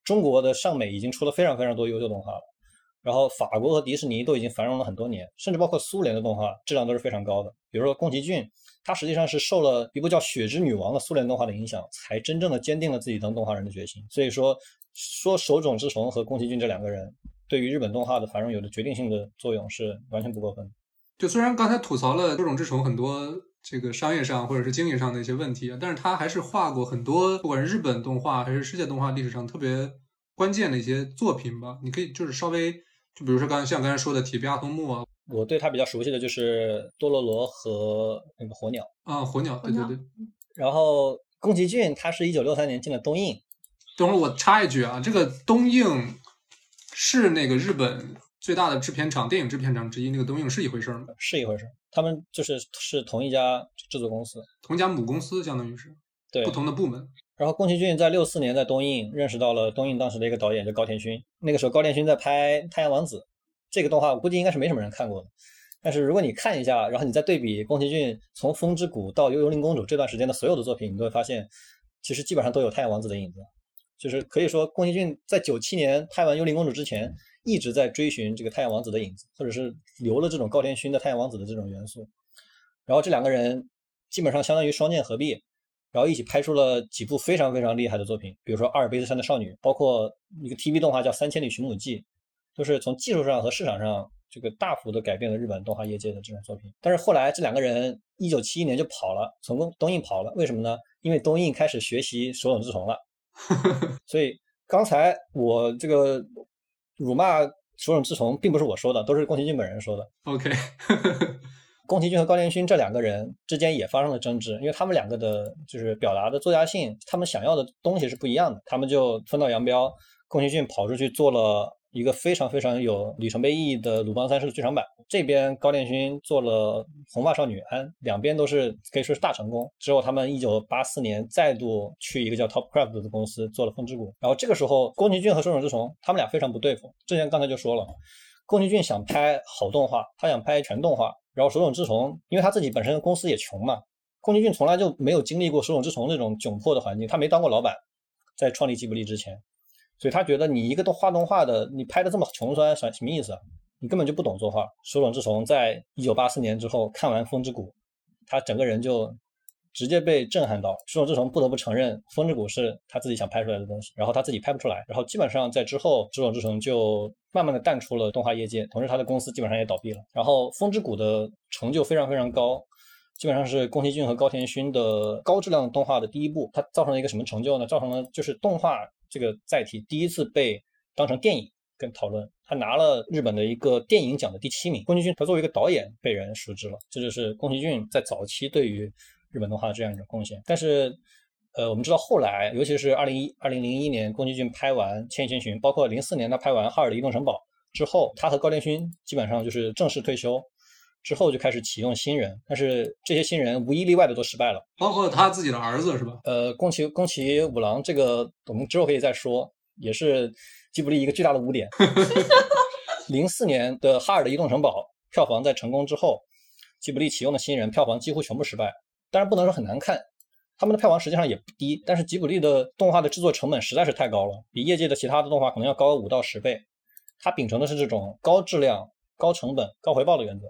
[0.04, 2.42] 中国的上美已经出了非常非常多优秀动画了，
[3.06, 7.54] 然后法国和迪士尼都已经繁荣了很多年，甚至包括苏联的动画质量都是非常高的。
[7.70, 8.44] 比如说宫崎骏，
[8.84, 14.04] 他实际上是受了一部叫《雪之女王》的苏联动画的影响，才真正的坚定了自己当动画人的决心。
[14.10, 14.56] 所以说。
[14.98, 17.14] 说手冢治虫和宫崎骏这两个人
[17.46, 20.72] 对于日本动画的繁荣有着决定性的作用是完全不过分。
[21.18, 23.30] 就虽然刚才吐槽了手冢治虫很多
[23.62, 29.92] 这个商业上或者是经营上的一些问题，但是他还是画过很多不管是日本动画还是世界动画历史上特别
[30.34, 31.78] 关键的一些作品吧。
[31.84, 32.74] 你可以就是稍微
[33.16, 39.98] 就比如说刚才像刚才说的《铁臂阿童木》啊，我对他比较熟悉的就是多罗罗和那个火鸟啊，火鸟，对对对。
[40.54, 43.40] 然后宫崎骏他是一九六三年进了东映。
[43.96, 46.14] 等会儿我插一句啊，这个东映
[46.92, 51.06] 是那个日本最大的制片厂、电影制片厂之一，那个东映是一回事吗？
[51.16, 55.96] 是一回事，他们就是是同一家制作公司，同一家母公司，相当于是
[56.30, 57.08] 对不同的部门。
[57.36, 63.18] 然后宫崎骏在六四年在东映认识到了东映当时的一个导演叫高田勋，那个时候高田勋在拍《太阳王子》
[63.70, 65.28] 这个动画，我估计应该是没什么人看过的。
[65.82, 71.46] 但是如果你看一下，然后你再对比宫崎骏从《风之谷》到《幽灵公主》这段时间的所有的作品，你都会发现，
[72.02, 73.40] 其实基本上都有太阳王子的影子。
[73.98, 82.08] 就是可以说，宫崎骏在九七年拍完《幽灵公主》之前，一直在追寻这个太阳王子的影子，或者是留了这种高田勋的太阳王子的这种元素。
[82.84, 83.68] 然后这两个人
[84.10, 85.42] 基本上相当于双剑合璧，
[85.96, 91.98] 然后一起拍出了几部非常非常厉害的作品，比如说《阿尔卑斯山的少女》，包括一个 TV 动画叫《三千里寻母记》，
[92.54, 96.70] 都是从技术上和市场上这个大幅的改变了日本动画业界的这种作品。
[96.82, 100.76] 但是后来这两个人一九七一年就跑了，从东映跑了，为什么呢？
[101.00, 102.98] 因为东映开始学习手冢治虫了。
[104.04, 106.22] 所以刚才我这个
[106.96, 107.40] 辱骂
[107.78, 110.06] 手冢治虫，并不是我说的，都是宫崎骏本人说的。
[110.24, 110.50] OK，
[111.86, 119.92] 宫崎骏和高田勋这两个人之间也发生了争执，因为他们两个的就是表达的作家性，他们想要的东西是不一样的，他们就分道扬镳。
[120.28, 121.72] 宫崎骏跑出去做了。
[121.92, 129.72] 一个非常非常有里程碑意义的《鲁邦三世》的剧场版，这边高田勋做了《红发少女安》，两边都是可以说是大成功。
[129.78, 136.94] 之后他们一九八四年再度去一个叫 Top Craft 的公司做了《风之谷》，然后这个时候宫崎骏和手冢治虫他们俩非常不对付。
[137.06, 137.86] 之前刚才就说了，
[138.44, 143.82] 宫崎骏想拍好动画，他想拍全动画，然后手冢治虫因为他自己本身公司也穷嘛，
[144.22, 147.76] 宫崎骏从来就没有经历过手冢治虫那种窘迫的环境，他没当过老板，
[148.34, 149.38] 在创立吉卜力之前。
[149.98, 153.38] 所以他觉得你一个动画动画的，你拍的这么穷酸，什什么意思？
[153.78, 154.66] 你根本就不懂作画。
[154.82, 157.68] 手冢治虫在一九八四年之后看完《风之谷》，
[158.26, 159.14] 他整个人就
[159.76, 160.74] 直接被震撼到。
[160.86, 164.82] 手冢治虫不得不承认，《风之谷》是他自己想拍出来的东西，然后他自己拍不出来。
[164.88, 170.00] 然后基本上在之后，手冢治虫就慢慢的淡出了动画业界，同时他的公司基本上也倒闭了。
[170.14, 172.58] 然后《风之谷》的成就非常非常高，
[173.18, 176.48] 基本上是宫崎骏和高田勋的高质量动画的第一部。
[176.54, 177.66] 它造成了一个什么成就呢？
[177.66, 178.78] 造成了就是动画。
[179.08, 180.60] 这个载体第一次被
[180.96, 184.82] 当成电影跟讨论，他拿了日本的一个电影奖的第七名。
[184.82, 188.92] 宫崎骏他作为一个导演被人熟知了，这就是宫崎骏在早期对于
[189.30, 190.42] 日本动画的这样一种贡献。
[190.46, 190.94] 但是，
[191.54, 197.32] 呃，我们知道后来，尤其是二零一二零零一年，宫崎骏拍完《千与千寻》，包括零四年他拍完《哈尔的移动城堡》
[197.76, 200.42] 之后，他和高田勋基本上就是正式退休。
[201.02, 206.18] 之后就开始启用新人，但是这些新人无一例外的都失败了，包括他自己的儿子是吧？
[206.24, 210.28] 呃，宫崎宫崎五郎这个我们之后可以再说，也是
[210.72, 211.68] 吉卜力一个巨大的污点。
[213.06, 214.80] 零四年的《哈尔的移动城堡》
[215.14, 216.20] 票房在成功之后，
[216.80, 218.72] 吉卜力启用的新人票房几乎全部失败。
[219.10, 220.00] 当然不能说很难看，
[220.58, 226.66] 他们的票房实际上也不低，但是吉卜力的动画的制作成本实在是太高了，比业界的其他的动画可能要高五到十倍。
[227.18, 230.46] 它秉承的是这种高质量、高成本、高回报的原则，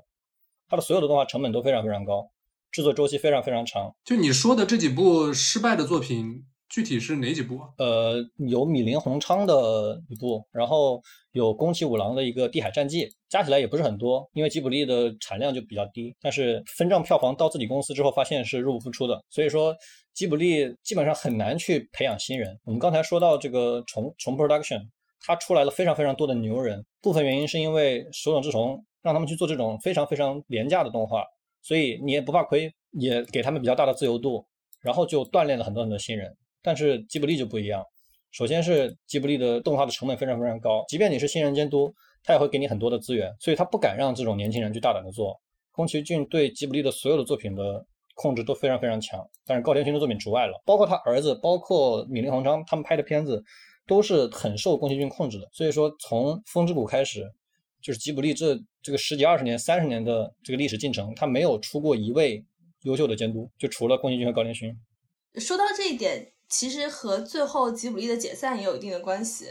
[0.68, 2.30] 它的所有的动画成本都非常非常高，
[2.72, 3.94] 制作周期非常非常长。
[4.04, 7.61] 就你说的这几部失败的作品，具体是哪几部？
[7.79, 8.16] 呃，
[8.48, 11.00] 有米林宏昌的一部，然后
[11.33, 16.14] 有宫崎五郎的一个《地海战记》，加起来也不是很多，因为吉卜力的产量就比较低。
[16.20, 19.74] 但是分账票房到自己公司之后，发现是入不敷出的，所以说
[20.12, 22.59] 吉卜力基本上很难去培养新人。
[22.64, 24.81] 我们刚才说到这个重重 production，
[25.20, 31.22] 它出来了非常非常多的牛人，部分原因是因为手冢治虫让他们去做这种非常非常廉价的动画，
[31.62, 34.44] 所以你也不怕亏，也给他们比较大的自由度，
[34.81, 36.37] 然后就锻炼了很多很多新人。
[36.66, 37.81] 但是吉卜力就不一样，
[38.33, 45.40] 首先是吉卜力的动画的成本非常非常高，即便你是新人监督，他也会给你很多的资源，所以他不敢让这种年轻人去大胆的做。
[45.70, 53.40] 宫崎骏对吉卜力的所有的作品的控制都非常非常强，但是高田勋的作品除外了，包括他儿子，包括米林宏章他们拍的片子，
[53.87, 55.48] 都是很受宫崎骏控制的。
[55.52, 57.22] 所以说，从《风之谷》开始，
[57.81, 62.44] 就是吉卜力这这个十几二十年、三十年的这个历史进程，他没有出过一位
[62.83, 64.76] 优秀的监督，就除了宫崎骏和高田勋。
[65.37, 66.33] 说到这一点。
[66.48, 69.46] 其实和最后吉卜力的解散也有一定的关系，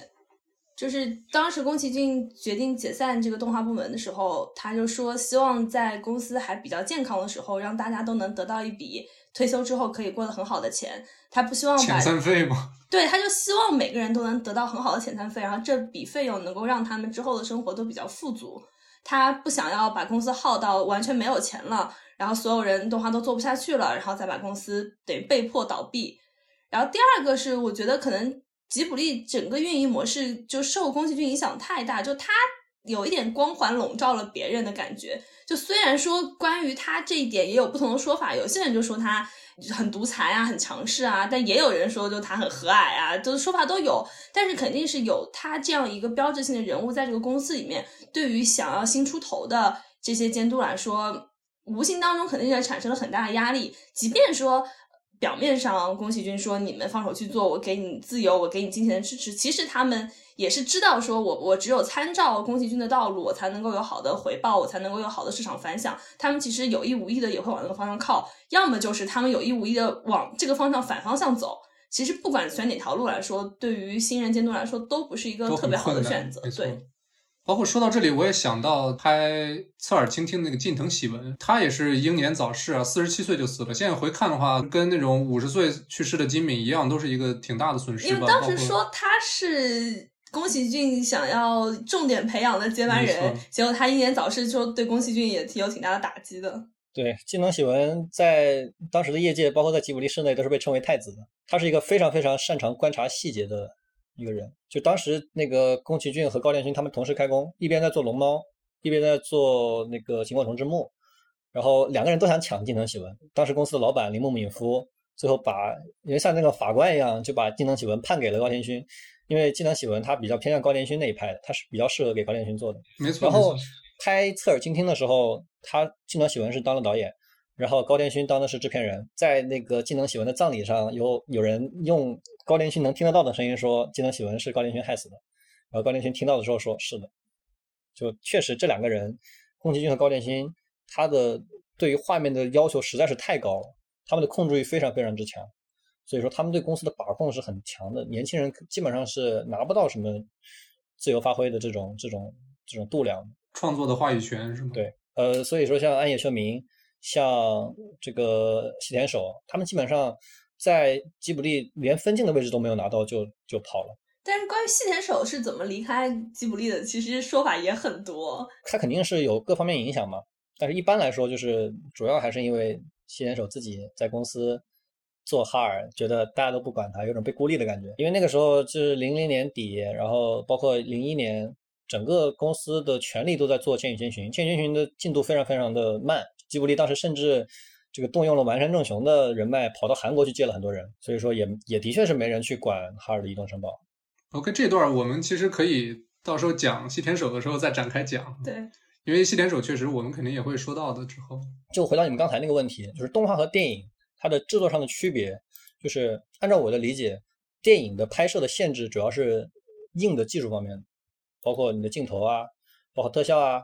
[0.75, 11.05] 就是当时宫崎骏决定解散这个动画部门的时候，他就说希望在公司还比较健康的时候，让大家都能得到一笔退休之后可以过得很好的钱。
[11.29, 12.69] 他不希望把遣散费吗？
[12.89, 18.62] 对，他就希望每个人都能得到很好的遣散费，然后这笔费用能够让他们之后的生活都比较富足。
[19.03, 26.17] 他不想要把公司耗到完全没有钱了，然后所有人动画都做不下去了，然后再把公司得被迫倒闭。
[26.75, 32.33] 然后第二个是，我觉得可能吉卜力整个运营模式就受宫崎骏影响太大，就他
[32.83, 35.23] 有一点光环笼罩了别人的感觉。
[35.47, 39.25] 就虽然说关于他这一点也有不同的说法，有些人就说他
[39.73, 44.05] 很独裁啊，很强势啊，但也有人说就他很和蔼啊，都说法都有。
[44.33, 51.29] 但是肯定是有他这样一个标志性的人物在这个公司里面，对于想要新出头的这些监督来说，
[51.63, 53.73] 无形当中肯定也产生了很大的压力。
[53.93, 54.67] 即便说。
[55.19, 59.34] 表面上，宫崎骏说你们放手去做，我给你自由，我给你金钱的支持。
[59.34, 65.97] 其实他们也是知道，说我我只有参照宫崎骏的道路，我才能够有好的回报，我才能够有好的市场反响。
[66.17, 71.58] 他们其实有意无意的也会往那个方向靠，要么就是他们有意无意的往这个方向反方向走。
[71.89, 76.41] 其实不管选哪条路来说，对于新人监督来说，都不是一个特别好的选择。
[76.56, 76.80] 对。
[77.45, 79.29] 包括说到这里，我也想到拍
[79.77, 83.71] 《侧耳倾听》那个近藤喜文，他也是英年早逝啊，四十七岁就死了。
[83.71, 88.08] 现在回看的话，跟那种五十岁去世的金敏一样，都是一个挺大的损失。
[88.08, 96.65] 因为当时说他是宫崎骏想要重点培养的接班人，结果他英年早逝，就对宫崎骏也有挺大的打击的。
[96.95, 101.17] 对，近藤喜文在当时的业界，包括在吉卜力室内，都是被称为太子的。
[101.47, 103.75] 他是一个非常非常擅长观察细节的。
[104.15, 108.41] 一个人，就当时那个宫崎骏和高田勋他们同时开工，一边在做龙猫，
[108.82, 110.89] 一边在做那个萤火虫之墓，
[111.51, 113.15] 然后两个人都想抢近藤喜文。
[113.34, 115.73] 当时公司的老板铃木敏夫最后把，
[116.04, 118.84] 因为像那个法官一样，就把近藤喜文判给了高田勋，
[119.28, 122.80] 因为近藤喜文他比较偏向高田勋那一派的，他是比较适合给高田勋做的。
[122.99, 123.30] 没错。
[123.30, 123.56] 然后
[124.04, 127.12] 拍侧耳倾听的时候，他近藤喜文是当了导演。
[127.56, 135.17] 然后高田勋当的是制片人，在那个技能喜文的葬礼上，有有人用高连勋能听得到的声音说技能喜文是高连勋害死的。
[135.71, 137.10] 然后高连勋听到的时候说是的，
[137.93, 139.19] 就确实这两个人，
[139.58, 140.47] 宫崎骏和高连勋，
[140.88, 141.41] 他的
[141.77, 145.43] 对于画面的要求实在是太高了，他们的控制欲非常非常之强，
[146.05, 148.05] 所以说他们对公司的把控是很强的。
[148.05, 150.10] 年轻人基本上是拿不到什么
[150.95, 152.34] 自由发挥的这种这种
[152.65, 154.69] 这种度量，创作的话语权是吗？
[154.73, 156.63] 对，呃，所以说像安野秀明。
[157.01, 160.17] 像这个西田守，他们基本上
[160.57, 163.97] 在吉卜力连分镜的位置都没有拿到，就就跑了。
[164.23, 168.47] 但是关于细田守是怎么离开吉卜力的，其实说法也很多。
[168.63, 170.17] 他肯定是有各方面影响嘛，
[170.57, 174.59] 但是一般来说，就是主要还是因为细田守自己在公司
[175.25, 177.93] 做哈尔，觉得大家都不管他，有种被孤立的感觉。
[177.97, 181.55] 因为那个时候是零零年底，然后包括零一年，
[181.87, 186.23] 整个公司的全力都在做《千与千寻》，《千与千寻》的进度非常非常的慢。
[186.47, 187.47] 吉卜力当时甚至
[187.95, 193.69] 这个动用了完山正雄的人脉，跑到韩国去借了很多人，所以说也也的确是没人去管哈尔的移动城堡。
[194.34, 198.36] OK，这段我们其实可以到时候讲西田守的时候再展开讲。
[198.43, 198.53] 对，
[199.05, 201.05] 因为西田守确实我们肯定也会说到的。
[201.05, 201.39] 之后
[201.73, 205.34] 就回到你们刚才那个问题，就是动画和电影它的制作上的区别，
[205.81, 207.21] 就是按照我的理解，
[207.62, 209.49] 电影的拍摄的限制主要是
[209.93, 210.84] 硬的技术方面，
[211.41, 212.43] 包括你的镜头啊，
[212.93, 213.63] 包括特效啊。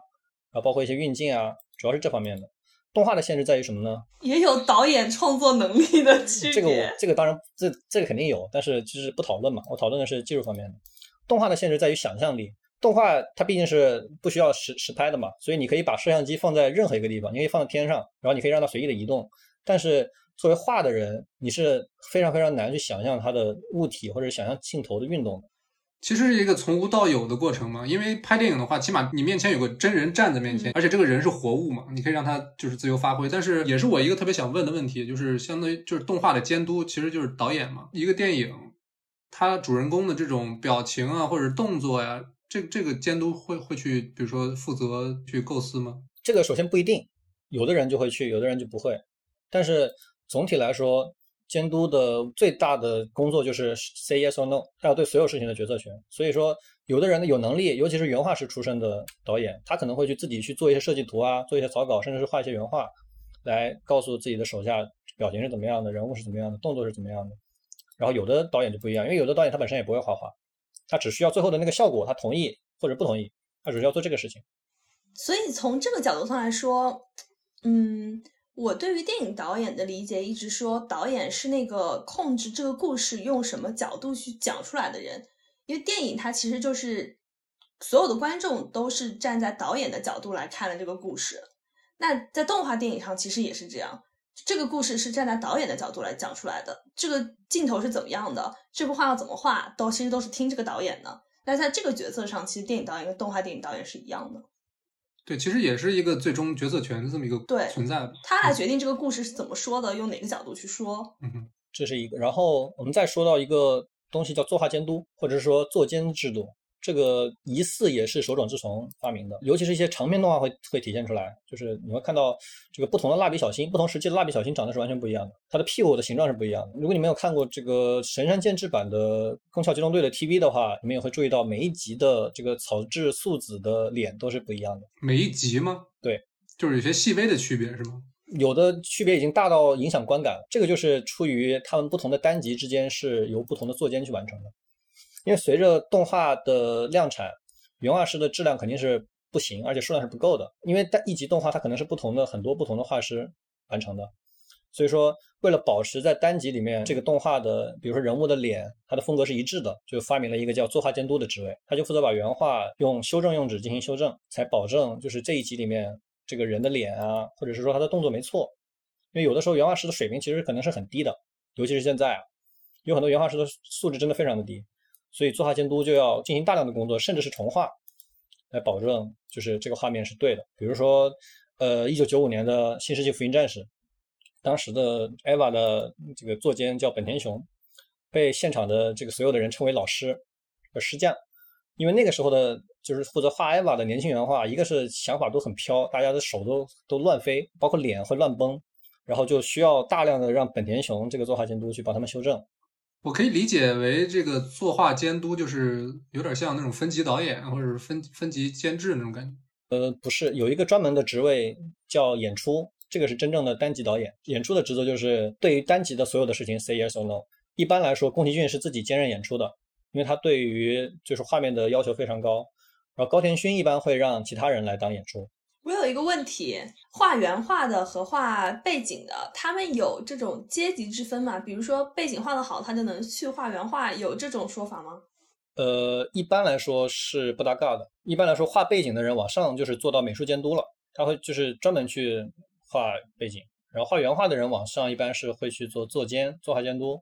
[0.53, 2.49] 啊包括一些运镜啊，主要是这方面的。
[2.93, 3.97] 动画的限制在于什么呢？
[4.21, 6.53] 也有导演创作能力的区别。
[6.53, 9.61] 这个我这个当然这这个肯定有，但是就是不讨论嘛。
[9.69, 10.73] 我讨论的是技术方面的。
[11.27, 12.51] 动画的限制在于想象力。
[12.81, 19.29] 动画它毕竟是不需要实实拍的嘛，所以你可以把摄像机放在任何一个地方，你可以放在天上，然后你可以让它随意的移动。
[19.63, 25.47] 但是作为画的人，你是非常非常难去想象它的物体或者想象镜头的运动的。
[26.01, 33.29] 其实是一个从无到有的过程嘛，因为拍电影的话，起码你面前有个真人站在面前，而且这个人是活物嘛，你可以让他就是自由发挥。
[33.29, 37.87] 但是也是我一个特别想问的问题，就是相当于就是动画的监督其实就是导演嘛。
[37.91, 38.51] 一个电影，
[39.29, 45.99] 它主人公的这种表情啊或者动作呀，这这个监督会会去，比如说负责去构思吗？
[46.23, 47.07] 这个首先不一定，
[47.49, 48.99] 有的人就会去，有的人就不会。
[49.51, 49.91] 但是
[50.27, 51.15] 总体来说。
[51.51, 55.91] 监督的最大的工作就是 say yes or no，他要对所有事情的决策权。
[56.09, 62.87] 所以说，有的人呢有能力，尤其是原画师出身的导演，他可能会去自己去做一些设计图啊，做一些草稿，甚至是画一些原画，
[63.43, 64.77] 来告诉自己的手下
[65.17, 67.35] 表情是怎么样的，人物是怎么样的，动作是怎么样的。
[67.97, 70.31] 然后有的导演就不一样，因为有的导演他本身也不会画画，
[70.87, 73.29] 他只需要最后的那个效果，他同意或者不同意，
[73.61, 74.41] 他只需要做这个事情。
[75.15, 77.09] 所以从这个角度上来说，
[77.63, 78.23] 嗯。
[78.61, 85.27] 我对于电影导演的理解一直说，导演是那个控制这个故事用什么角度去讲出来的人。
[85.65, 87.17] 因为电影它其实就是
[87.79, 91.41] 所有的观众都是站在导演的角度来看的这个故事。
[91.97, 94.03] 那在动画电影上其实也是这样，
[94.45, 96.83] 这个故事是站在导演的角度来讲出来的。
[96.95, 101.23] 这个镜头是怎么样的，这幅画要怎么画，都其实都是听这个导演的。
[101.45, 104.39] 那在这个角色上，其实电影导演跟动画电影导演是一样的。
[105.23, 111.15] 对，其实也是一个最终决策权的这么一个对存在的，他来决定这个故事是怎么说的，用哪个角度去说。
[111.21, 112.17] 嗯哼，这是一个。
[112.17, 116.47] 然后我们再说到一个东西叫作画监督，或者说作监制度。
[116.81, 122.35] 这个疑似也是手冢治虫发明的，尤其是一些长篇动画会会体现出来，就是你会看到
[122.71, 126.73] 这个不同的蜡笔小新，不同时期的蜡笔小新长得是完全不一样的，它的屁股的形状是不一样的。
[126.79, 134.87] 如果你没有看过这个神山健治版的《宫壳机动队》的 TV 的话，你们也会注意到每一集的这个草治素子的脸都是不一样的。
[135.01, 135.83] 每一集吗？
[136.01, 136.19] 对，
[136.57, 138.01] 就是有些细微的区别是吗？
[138.39, 144.45] 有的区别已经大到影响观感，这个就是出于他们不同的单集之间是由不同的作监去完成的。
[145.23, 147.31] 因为随着动画的量产，
[147.79, 150.51] 原画师的质量肯定是不行，而且数量是不够的。
[150.63, 153.31] 因为单一集动画它可能是不同的很多不同的画师
[153.69, 154.03] 完成的，
[154.71, 165.89] 所以说为了保持在单集里面这个动画的，比如说人物的脸，它的风格是一致的，就发明了一个叫作画监督的职位，他就负责把原画用修正用纸进行修正，才保证就是这一集里面
[166.25, 168.49] 这个人的脸啊，或者是说他的动作没错。
[169.13, 171.13] 因为有的时候原画师的水平其实可能是很低的，
[171.55, 172.21] 尤其是现在啊，
[172.83, 174.63] 有很多原画师的素质真的非常的低。
[175.11, 177.69] 所以作画监督就要进行大量的工作，甚至是重画，
[178.49, 180.45] 来保证就是这个画面是对的。
[180.55, 181.11] 比如说，
[181.57, 183.59] 呃，一九九五年的《新世纪福音战士》，
[184.41, 187.45] 当时的 EVA 的这个作监叫本田雄，
[188.09, 190.17] 被现场的这个所有的人称为老师
[190.73, 191.13] 和师匠，
[191.75, 198.59] 因为那个时候的就是负责画 EVA 的年轻原画，一个是想法都很飘，大家的手都都乱飞，包括脸会乱崩，
[199.05, 202.41] 然后就需要大量的让本田雄这个作画监督去帮他们修正。
[203.03, 209.75] 我可以理解为这个作画监督就是有点像那种分级导演或者是分分级监制那种感觉。
[209.75, 214.13] 呃，不是，有一个专门的职位叫演出，这个是真正的单集导演。
[214.25, 217.23] 演出的职责就是对于单集的所有的事情 say yes or no。
[217.55, 219.57] 一般来说，宫崎骏是自己兼任演出的，
[219.93, 222.45] 因为他对于就是画面的要求非常高。
[222.95, 225.27] 然后高田勋一般会让其他人来当演出。
[225.63, 226.59] 我有一个问题，
[226.91, 231.39] 画原画的和画背景的，他们有这种阶级之分吗？
[231.39, 235.01] 比如说背景画的好，他就能去画原画，有这种说法吗？
[235.55, 237.91] 呃，一般来说是不搭嘎的。
[238.03, 242.31] 一般来说，画背景的人往上就是做到美术监督了，他会就是专门去
[242.67, 247.01] 画背景，然后画原画的人往上一般是会去做作监、作画监督，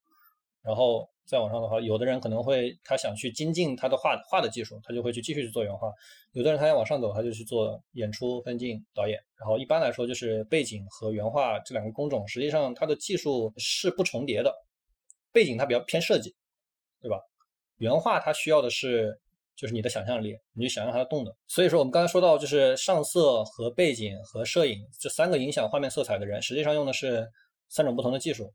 [0.63, 1.09] 然后。
[1.29, 5.89] 再往上的话，有的人可能会他想去精进他的画画的技术，他就会去继续去做原画；
[6.31, 9.19] 有的人他要往上走，他就去做演出、分镜、导演。
[9.37, 14.51] 然后一般来说，就是背景和原画这两个工种，实际上它的技术是不重叠的。
[15.31, 16.35] 背景它比较偏设计，
[16.99, 17.19] 对吧？
[17.77, 19.15] 原画它需要的是
[19.55, 21.33] 就是你的想象力，你就想象它的动的。
[21.47, 27.29] 所以说我们刚才说到，就是上色和背景和摄影这三个影响画面色彩的人，实际上用的是
[27.67, 28.51] 三种不同的技术。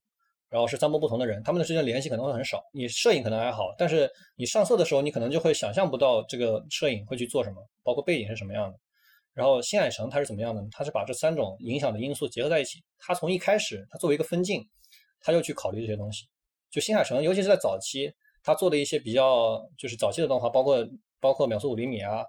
[0.55, 2.63] 然后是三波不同的人，他们的之间联系可能会很少。
[2.73, 8.79] 你摄影可能还好，但是你上色的时候，你可能就会想象不到这个摄影会去做什么，包括背景是什么样的。
[9.33, 10.65] 然后新海诚他是怎么样的？
[10.71, 12.79] 他是把这三种影响的因素结合在一起。
[13.01, 14.65] 他从一开始，他作为一个分镜，
[15.21, 16.25] 他就去考虑这些东西。
[16.71, 18.13] 就新海诚，尤其是在早期，
[18.45, 20.89] 他做的一些比较就是早期的动画，包括
[21.19, 22.25] 包括秒速五厘米啊，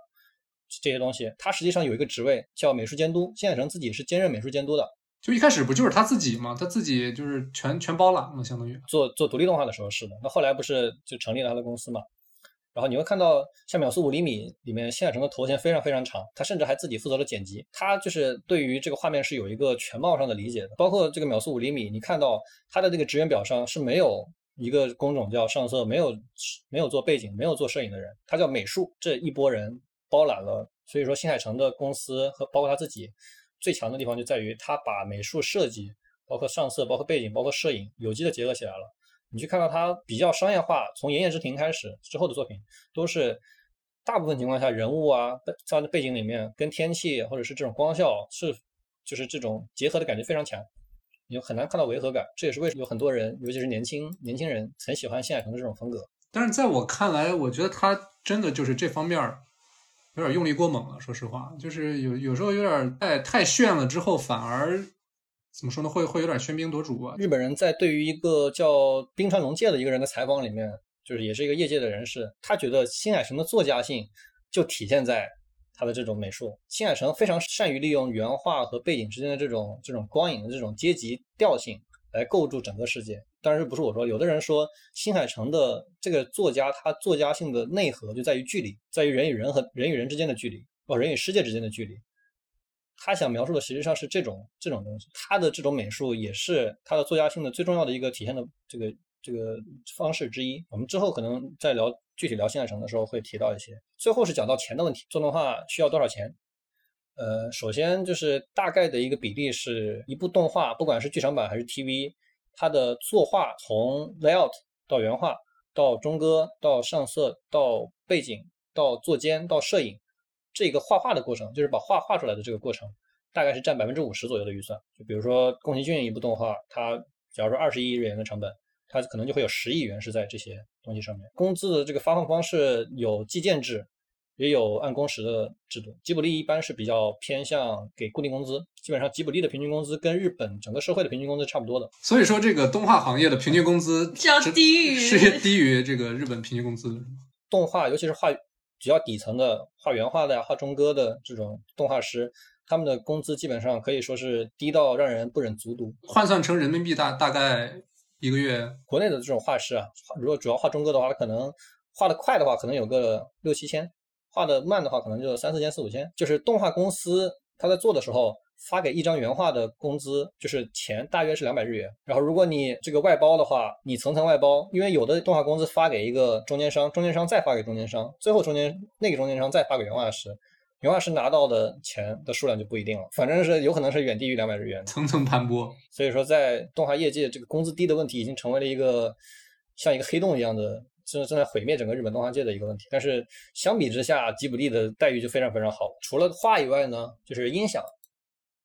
[0.81, 4.94] 这些东西，他实际上有一个职位叫美术监督，新海诚自己是兼任美术监督的。
[5.25, 6.55] 就一开始不就是他自己吗？
[6.55, 10.15] 他自己就是全全包揽嘛，相当于做做独立动画的时候是的。
[10.21, 11.99] 那后来不是就成立了他的公司嘛？
[12.73, 17.65] 然后你会看到像《秒速五厘米》里面，新海诚的头衔非常非常长，他甚至还自己负责了剪辑。
[17.71, 20.75] 他就是对于这个画面是有一个全貌上的理解的。
[20.77, 24.23] 包括这个《秒速五厘米》，你看到他的这个职员表上是没有
[24.57, 26.15] 一个工种叫上色，没有
[26.69, 28.95] 没有做背景、没有做摄影的人，他叫美术。
[28.99, 33.11] 这一波人包揽了，所以说新海诚的公司和包括他自己。
[33.65, 35.91] 最强的地方就在于他把美术设计、
[36.27, 38.95] 包括上色、包括背景、包括摄影有机的结合起来了。
[39.31, 42.61] 你去看到他比较商业化，从《炎炎之庭》开始之后的作品，
[42.93, 43.41] 都是
[44.03, 45.33] 大部分情况下人物啊
[45.65, 48.55] 在背景里面跟天气或者是这种光效是
[49.03, 50.63] 就是这种结合的感觉非常强，
[51.25, 52.23] 你就很难看到违和感。
[52.37, 56.07] 这也是为什么有很多人，尤其是年轻年轻人很喜欢新海诚的这种风格。
[56.29, 59.19] 但是在我看来，我觉得他真的就是这方面
[60.15, 64.77] 有点用力过猛了，说实话，就是有有时候有点太太炫了，之后反而
[65.51, 65.89] 怎么说呢？
[65.89, 67.15] 会会有点喧宾夺主啊。
[67.17, 70.71] 日本人在对于一个叫冰川龙介的一个人的采访里面，
[71.03, 74.07] 就是也是一个业界的人士，他觉得新海诚的作家性
[74.49, 75.29] 就体现在
[75.73, 76.57] 他的这种美术。
[76.69, 81.77] 新海诚非常善于利用原画和背景之间的这种这种光影的这种阶级调性
[82.13, 83.21] 来构筑整个世界。
[83.45, 91.95] 当然，不是我说，有的人说新海诚的这个作家，他作家性的内核就在于距离，在于人与人和人与人之间的距离，哦，人与世界之间的距离。
[92.97, 98.91] 他想描述的实际上是这种这种东西，他的这种美术也是他的作家性的最重要的一个体现的这个
[99.21, 99.59] 这个
[99.95, 100.65] 方式之一。
[100.67, 103.79] 我们之后可能在聊具体聊新海诚的时候会提到一些。
[103.95, 106.33] 最后是讲到钱的问题，做动画需要多少钱？
[107.13, 112.15] 呃，首先就是大概的一个比例是一部动画，不管是剧场版还是 TV。
[112.55, 114.51] 它的作画从 layout
[114.87, 115.35] 到原画
[115.73, 118.39] 到中歌到上色到背景
[118.73, 119.99] 到做监到摄影，
[120.53, 122.87] 这个画画的过程，就是把画画出来的这个过程，
[123.33, 124.79] 大概是占百分之五十左右的预算。
[124.97, 126.97] 就比如说宫崎骏一部动画，它
[127.33, 128.51] 假如说二十亿日元的成本，
[128.87, 131.29] 它可能就会有十亿元是在这些东西上面。
[131.33, 133.87] 工资的这个发放方式有计件制。
[134.37, 141.89] 也有按工时的制度，吉卜力一般是比较偏向给固定工资，基本上吉卜力的平均工资跟日本整个社会的平均工资差不多的。
[142.01, 147.01] 所以说，这个动画行业的平均工资是要低于是低于这个日本平均工资的。
[147.49, 152.29] 动画，尤其是画比较底层的画原画的呀、画中歌的这种动画师，
[152.67, 155.95] 他们的工资基本上可以说是低到让人不忍卒读。
[156.03, 157.73] 换算成人民币大大概
[158.19, 159.85] 一个月，国内的这种画师啊，
[160.19, 161.49] 如果主要画中歌的话，他可能
[161.93, 163.89] 画的快的话，可能有个六七千。
[164.35, 166.11] 画的慢的话，可能就三四千、四五千。
[166.15, 168.35] 就是动画公司他在做的时候，
[168.69, 171.89] 发给一张原画的工资，就是钱大约是两百日元。
[172.03, 180.29] 然后如果你这个外包的话，你层层外包，因为有的动画公司发给一个中间商，中间商再发给中间商，最后中间那个中间商再发给原画师，
[180.81, 185.71] 原画师拿到的钱的数量就不一定了，反正是有可能是远低于两百日元，层层盘剥。
[185.91, 189.15] 所以说，在动画业界，这个工资低的问题已经成为了一个
[189.77, 190.83] 像一个黑洞一样的。
[191.05, 195.95] 正正在毁灭整个日本动画界的一个问题，但是相比之下，吉卜力的待遇就非常非常好。
[196.01, 197.83] 除了画以外呢，就是音响，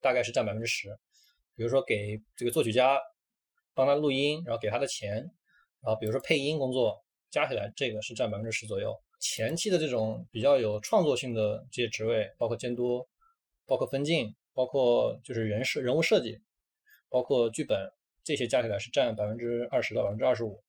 [0.00, 0.88] 大概是占百分之十。
[1.54, 2.98] 比如说给这个作曲家
[3.74, 5.16] 帮他录音，然后给他的钱，
[5.82, 6.98] 然后比如说配音工作，
[7.30, 8.98] 加起来这个是占百分之十左右。
[9.20, 13.06] 前期的这种比较有创作性的这些职位，包括监督，
[13.66, 16.40] 包括分镜，包括就是人设、人物设计，
[17.10, 17.78] 包括剧本，
[18.24, 20.62] 这些加起来是占百分之二十到百分之二十五。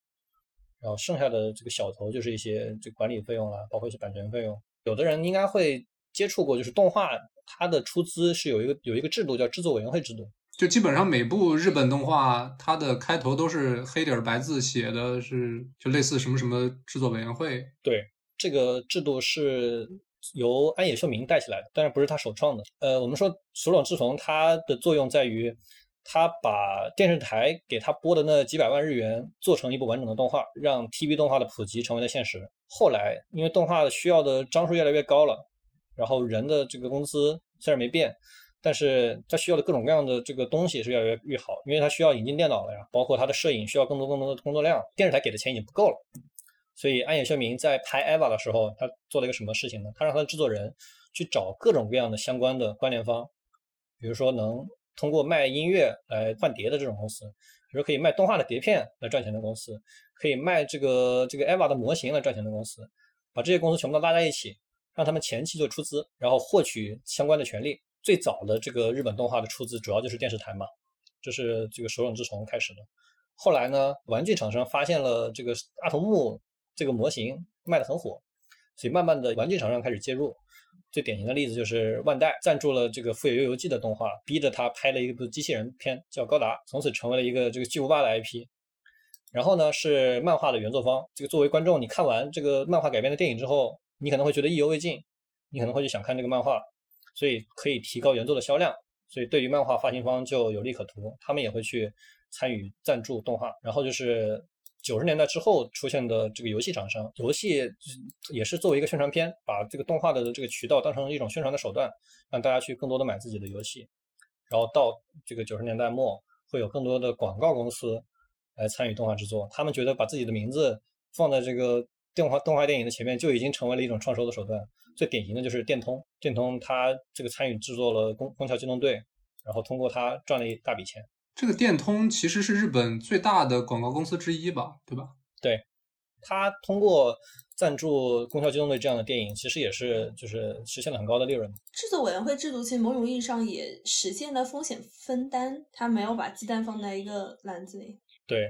[0.82, 4.60] 然后剩下的这个小头就是一些这管理费用了，包括一些版权费用。
[4.82, 7.10] 有的人应该会接触过，就是动画
[7.46, 10.28] 它的出资是有一个有一个制度叫制作委员会制度，
[10.58, 17.64] 就基本上每部日本动画它的开头都是黑底儿白字写的是就类似什么什么制作委员会。
[17.80, 18.02] 对，
[18.36, 19.88] 这个制度是
[20.34, 22.64] 由安野秀明带起来的，但是不是他首创的。
[22.80, 25.56] 呃，我们说手冢治虫它的作用在于。
[26.04, 32.50] 他把电视台给他拨的那几百万日元做成一部完整的动画，让 TV 动画的普及成为了现实。
[32.68, 35.48] 后来，因为动画需要的张数越来越高了，
[35.94, 38.12] 然后人的这个工资虽然没变，
[38.60, 45.96] 但是他需要的各种各样的这个东西是越来越越好，因为他需要引进电脑了呀，包括他的摄影需要更多更多的工作量，电视台给的钱已经不够了。
[46.74, 49.90] 所以安野秀明在拍《EVA》的时候，他做了一个什么事情呢？
[49.94, 50.74] 他让他的制作人
[51.12, 53.28] 去找各种各样的相关的关联方，
[53.98, 54.66] 比如说能。
[54.96, 57.24] 通过卖音乐来换碟的这种公司，
[57.70, 59.80] 比如可以卖动画的碟片来赚钱的公司，
[60.14, 62.82] 可以卖这个这个 EVA 的模型来赚钱的公司，
[63.32, 64.56] 把这些公司全部都拉在一起，
[64.94, 67.80] 让他们前期做出资，然后获取相关的权利。
[68.02, 70.66] 最早的这个日本动画的出资主要就是电视台嘛，
[71.20, 72.80] 这是这个手冢治虫开始的。
[73.34, 76.40] 后来呢，玩具厂商发现了这个阿童木
[76.74, 78.20] 这个模型卖得很火，
[78.76, 80.36] 所以慢慢的玩具厂商开始介入。
[80.92, 88.46] 最典型的例子就是万代赞助了这个《富野悠游记》的动画，逼着他拍了一部机器人片叫《高达》，从此成为了一个这个巨无霸的 IP。
[89.32, 91.02] 然后呢，是漫画的原作方。
[91.14, 95.02] 这个作为观众，你看完这个漫画改编的电影之后，你可能会觉得意犹未尽，
[95.48, 96.60] 你可能会去想看这个漫画，
[97.14, 98.74] 所以可以提高原作的销量。
[99.08, 101.90] 所以对于漫画发行方就有利可图，他们也会去
[102.30, 103.50] 参与赞助动画。
[103.62, 104.44] 然后就是
[104.82, 107.62] 九十年代之后出现的这个游戏厂商，游戏
[108.32, 111.90] 也是作为一个宣传片，把这个动画的这个渠道当成一种宣传的手段，
[112.30, 113.88] 让大家去更多的买自己的游戏。
[114.50, 114.92] 然后到
[115.24, 118.02] 这个九十年代末，会有更多的广告公司。
[118.54, 120.78] 来参与动画制作，他们觉得把自己的名字
[121.14, 121.82] 放在这个
[122.14, 124.60] 动画动画电影的前面，就已经成为了一种创收的手段。
[124.94, 128.92] 最典型的就是电通，电通它这个参与制作了《宫宫桥机动队》，
[129.42, 131.02] 然后通过它赚了一大笔钱。
[131.34, 135.08] 这个电通其实是日本最大的广告公司之一吧，对吧？
[135.40, 135.58] 对，
[136.20, 137.16] 它通过
[137.56, 141.50] 赞助《宫桥机动队》这样的电影，其实也是就是实现了很高的利润。
[141.72, 147.98] 制作委员会制度其实某种意义上也实现了风险分担，它没有把鸡蛋放在一个篮子里。
[148.26, 148.48] 对，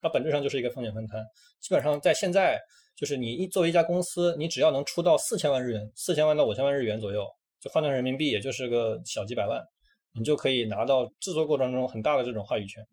[0.00, 1.20] 它本质上就是一个风险分摊。
[1.60, 2.58] 基本上在现在，
[2.96, 7.26] 就是你一作为一家公司，你只要能出到四千万日元，四千万到五千万日元左右，
[7.60, 9.60] 就换算人民币也就是个小几百万，
[10.14, 12.86] 你就可以拿到制作过程中很大的这种话语权。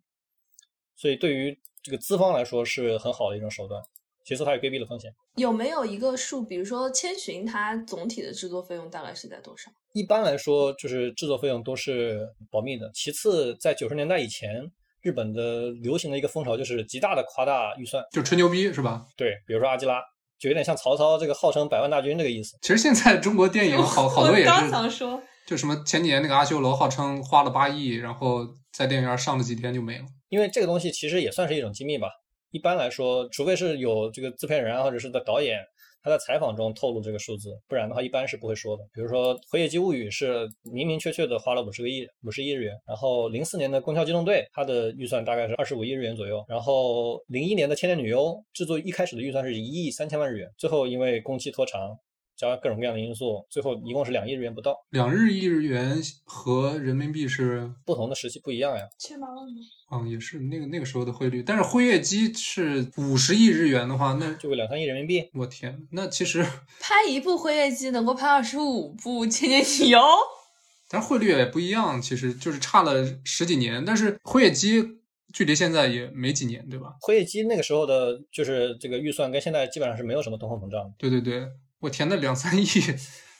[0.95, 3.81] 所以对于这个资方来说是很好的一种手段。
[4.23, 5.11] 其次，它也规避了风险。
[5.35, 6.43] 有没有一个数？
[6.43, 9.71] 比如说千寻，它总体的制作费用大概是在多少？
[9.93, 12.91] 一般来说，就是制作费用都是保密的。
[12.93, 14.71] 其次，在九十年代以前。
[15.03, 19.03] 日本的流行的一个风潮就是极大的夸大预算，就吹牛逼是吧？
[19.17, 19.99] 对，比如说阿基拉，
[20.37, 22.55] 就有点像曹操这个号称百万大军这个意思。
[22.61, 30.05] 其实现在中国电影好好多也是，刚想说，就什么前几年那个阿修罗号称花了八亿，然后在电影院上了几天就没了。
[30.29, 32.07] 因为这个东西其实也算是一种机密吧。
[32.51, 35.59] 一般来说，除非是有这个制片人啊，或者是的导演。
[36.03, 38.83] 他在采访中透露这个数字，不然的话一般是不会说的。
[38.91, 42.73] 比如说《辉夜姬物语》是明明确确的花了五十个亿，五十亿日元。
[42.87, 46.43] 然后零四年的《宫桥机动队》，它的预算大概是二十五亿日元左右。
[46.47, 51.79] 然后零一年的《千年女优》制作一开始的预算是一亿三千万日元，最后因为工期拖长。
[52.49, 54.75] 加各种各样的因素，最后一共是两亿日元不到。
[54.89, 58.83] 两日亿日元和人民币是不同的时期不一样呀。
[58.97, 59.53] 千八万吗？
[59.91, 61.43] 嗯，也是那个那个时候的汇率。
[61.43, 65.29] 但是辉夜姬是五十亿日元的话，那就两三亿人民币。
[65.33, 66.43] 我天，那其实
[66.81, 69.99] 拍一部辉夜姬能够拍二十五部千年女优，
[70.89, 73.85] 但是汇率也不一样，其实就是差了十几年。
[73.85, 74.83] 但是辉夜姬
[75.31, 76.95] 距离现在也没几年，对吧？
[77.01, 80.91] 辉夜姬那个时候的，就是这个预算跟现在基本上是没有什么通货膨胀。
[80.97, 81.47] 对对对。
[81.81, 82.65] 我填的两三亿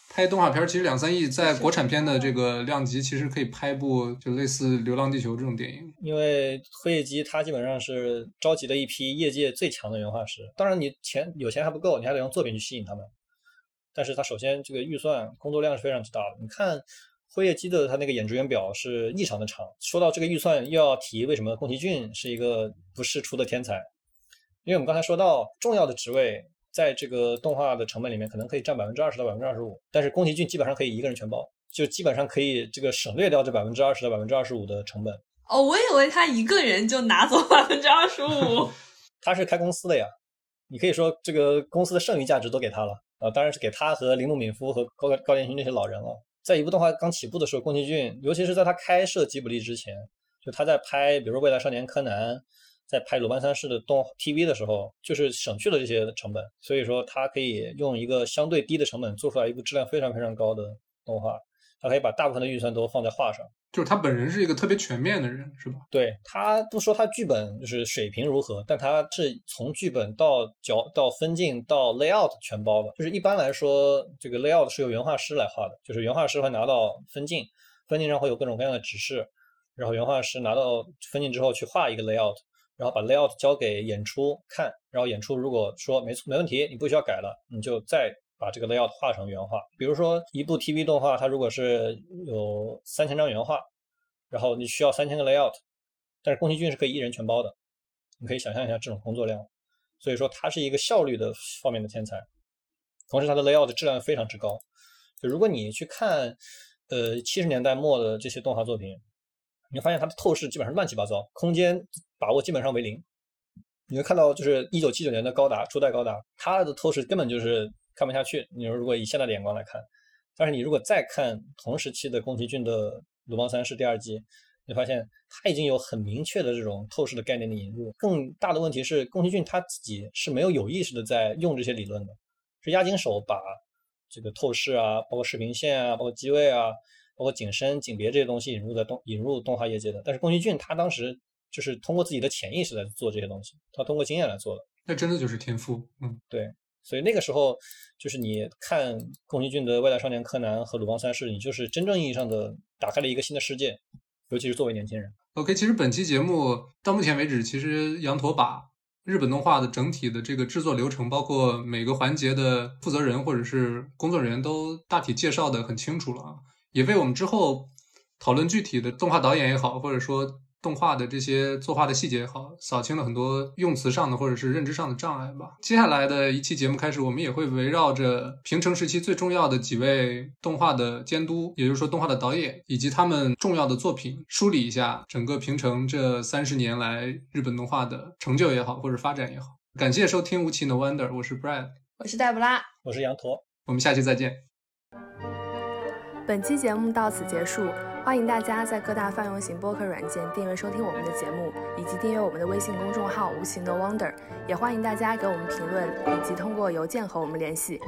[0.10, 5.94] 拍动画片，其实两三亿在国产片的这个量级，其实可以拍部就类似《流浪地球》这种电影。
[6.02, 13.06] 因为辉夜姬它基本上是召集了一批业界最强的原画师，当然你钱有钱还不够，你还得用作品去吸引他们。
[13.94, 16.38] 但是它首先这个预算工作量是非常之大的。
[16.42, 16.78] 你看
[17.30, 19.66] 辉夜姬的他那个演职员表是异常的长。
[19.80, 23.76] 说到这个预算，又要提为什么宫崎骏是一个不世出的天才？
[24.64, 26.44] 因为我们刚才说到重要的职位。
[26.72, 35.14] 在这个动画的成本里面，可能可以占百分之二十到百分之二十五，但是宫崎骏基本上可以一个人全包，就基本上可以这个省略掉这百分之二十到百分之二十五的成本。
[35.50, 38.70] 哦，我以为他一个人就拿走百分之二十五。
[39.22, 40.06] 他是开公司的呀，
[40.70, 46.24] 你可以说这个公司的剩余价值都给他了啊，当然是给他和铃木敏夫和高高田勋这些老人了。
[46.42, 49.94] 在一部动画刚起步的时候，宫崎骏，尤其是在他开设吉卜力之前，
[50.42, 52.36] 就他在拍，比如说《未来少年柯南》。
[52.92, 60.64] 在拍鲁班三世的动 TV 的时候，就是省去了这些成本，所以说他可以用一个相对低的成本做出来一部质量非常非常高的
[61.06, 61.40] 动画。
[61.80, 65.78] 他可以把大部分的预算都放在画上，就是他本人是一个特别全面的人，是吧？
[65.90, 72.92] 对他不说他剧本就是水平如何，但他是从剧本到角到分镜到 layout 全包的。
[72.96, 77.46] 就是一般来说，这个 layout 是由原画师来画的，就是原画师会拿到分镜，
[77.88, 79.26] 分镜上会有各种各样的指示，
[79.74, 82.36] 然后原画师拿到分镜之后去画一个 layout。
[82.82, 89.60] 然后把 layout 交给演出看，然后演出如果说没错没问题，你不需要改了，你就再把这个 layout 画成原画。
[89.78, 93.60] 比如说一部 TV 动画，它如果是有三千张原画，
[94.30, 95.54] 然后你需要三千个 layout，
[96.24, 97.56] 但是宫崎骏是可以一人全包的，
[98.18, 99.40] 你可以想象一下这种工作量。
[100.00, 102.20] 所以说他是一个效率的方面的天才，
[103.12, 104.60] 同时他的 layout 质量非常之高。
[105.22, 106.36] 就如果你去看，
[106.90, 109.00] 呃七十年代末的这些动画作品。
[109.74, 111.82] 你会发现它的透视基本上乱七八糟，空间
[112.22, 113.04] 把握基本上为零。
[113.88, 118.48] 你会看到，就是一九七九年的高达初代高达，它的透视根本就是看不下去。
[118.56, 119.82] 你说如果以现在的眼光来看，
[120.38, 122.92] 但是你如果再看同时期的宫崎骏的
[123.26, 124.22] 《鲁邦三世》第二季，
[124.66, 127.92] 你发现它已经有很明确的这种透视的概念的引入。
[127.98, 132.14] 更大的问题是，宫崎骏他自己是没有有意识的在用这些理论的，
[132.62, 133.42] 是押金手把
[134.10, 136.70] 这个透视啊，包括视频线啊，包括机位啊，
[137.18, 140.02] 包括景深、景别这些东西引入在动引入动画业界的。
[140.06, 141.20] 但是宫崎骏他当时
[141.52, 144.64] 就是通过自己的潜意识来做这些东西，他通过经验来做的。
[144.86, 146.50] 那真的就是天赋，嗯，对。
[146.84, 147.56] 所以那个时候，
[148.00, 148.98] 就是你看
[149.28, 153.78] 宫崎骏的《未来少年柯南》和《鲁邦三世》，你就是真正意义上的打开了一个新的世界，
[154.30, 155.14] 尤其是作为年轻人。
[155.36, 158.64] OK，其实本期节目到目前为止，其实羊驼把
[159.04, 166.36] 日本动画的整体的这个制作流程，包括每个环节的负责人或者是工作人员，都大体介绍的很清楚了啊，
[166.72, 167.70] 也为我们之后
[168.18, 170.42] 讨论具体的动画导演也好，或者说。
[170.62, 175.58] 动画的这些作画的细节也好，扫清了很多用词上的或者是认知上的障碍吧。
[175.62, 189.58] 接下来的一期节目开始，我们也会围绕着平成时期最重要的几位动画的监督，也就是说动画的导演以及他们重要的作品，梳理一下整个平成这三十年来日本动画的成就也好，或者发展也好。
[189.80, 194.34] 感谢收听《无奇 No Wonder》，我是 Brad，我是黛布拉，我是羊驼，我们下期再见。
[196.28, 197.64] 本期节目到此结束。
[198.04, 204.12] 欢迎大家在各大泛用型播客软件订阅收听我们的节目，以及订阅我们的微信公众号“无奇 No Wonder”。
[204.48, 207.80] 也欢迎大家给我们评论，以及通过邮件和我们联系。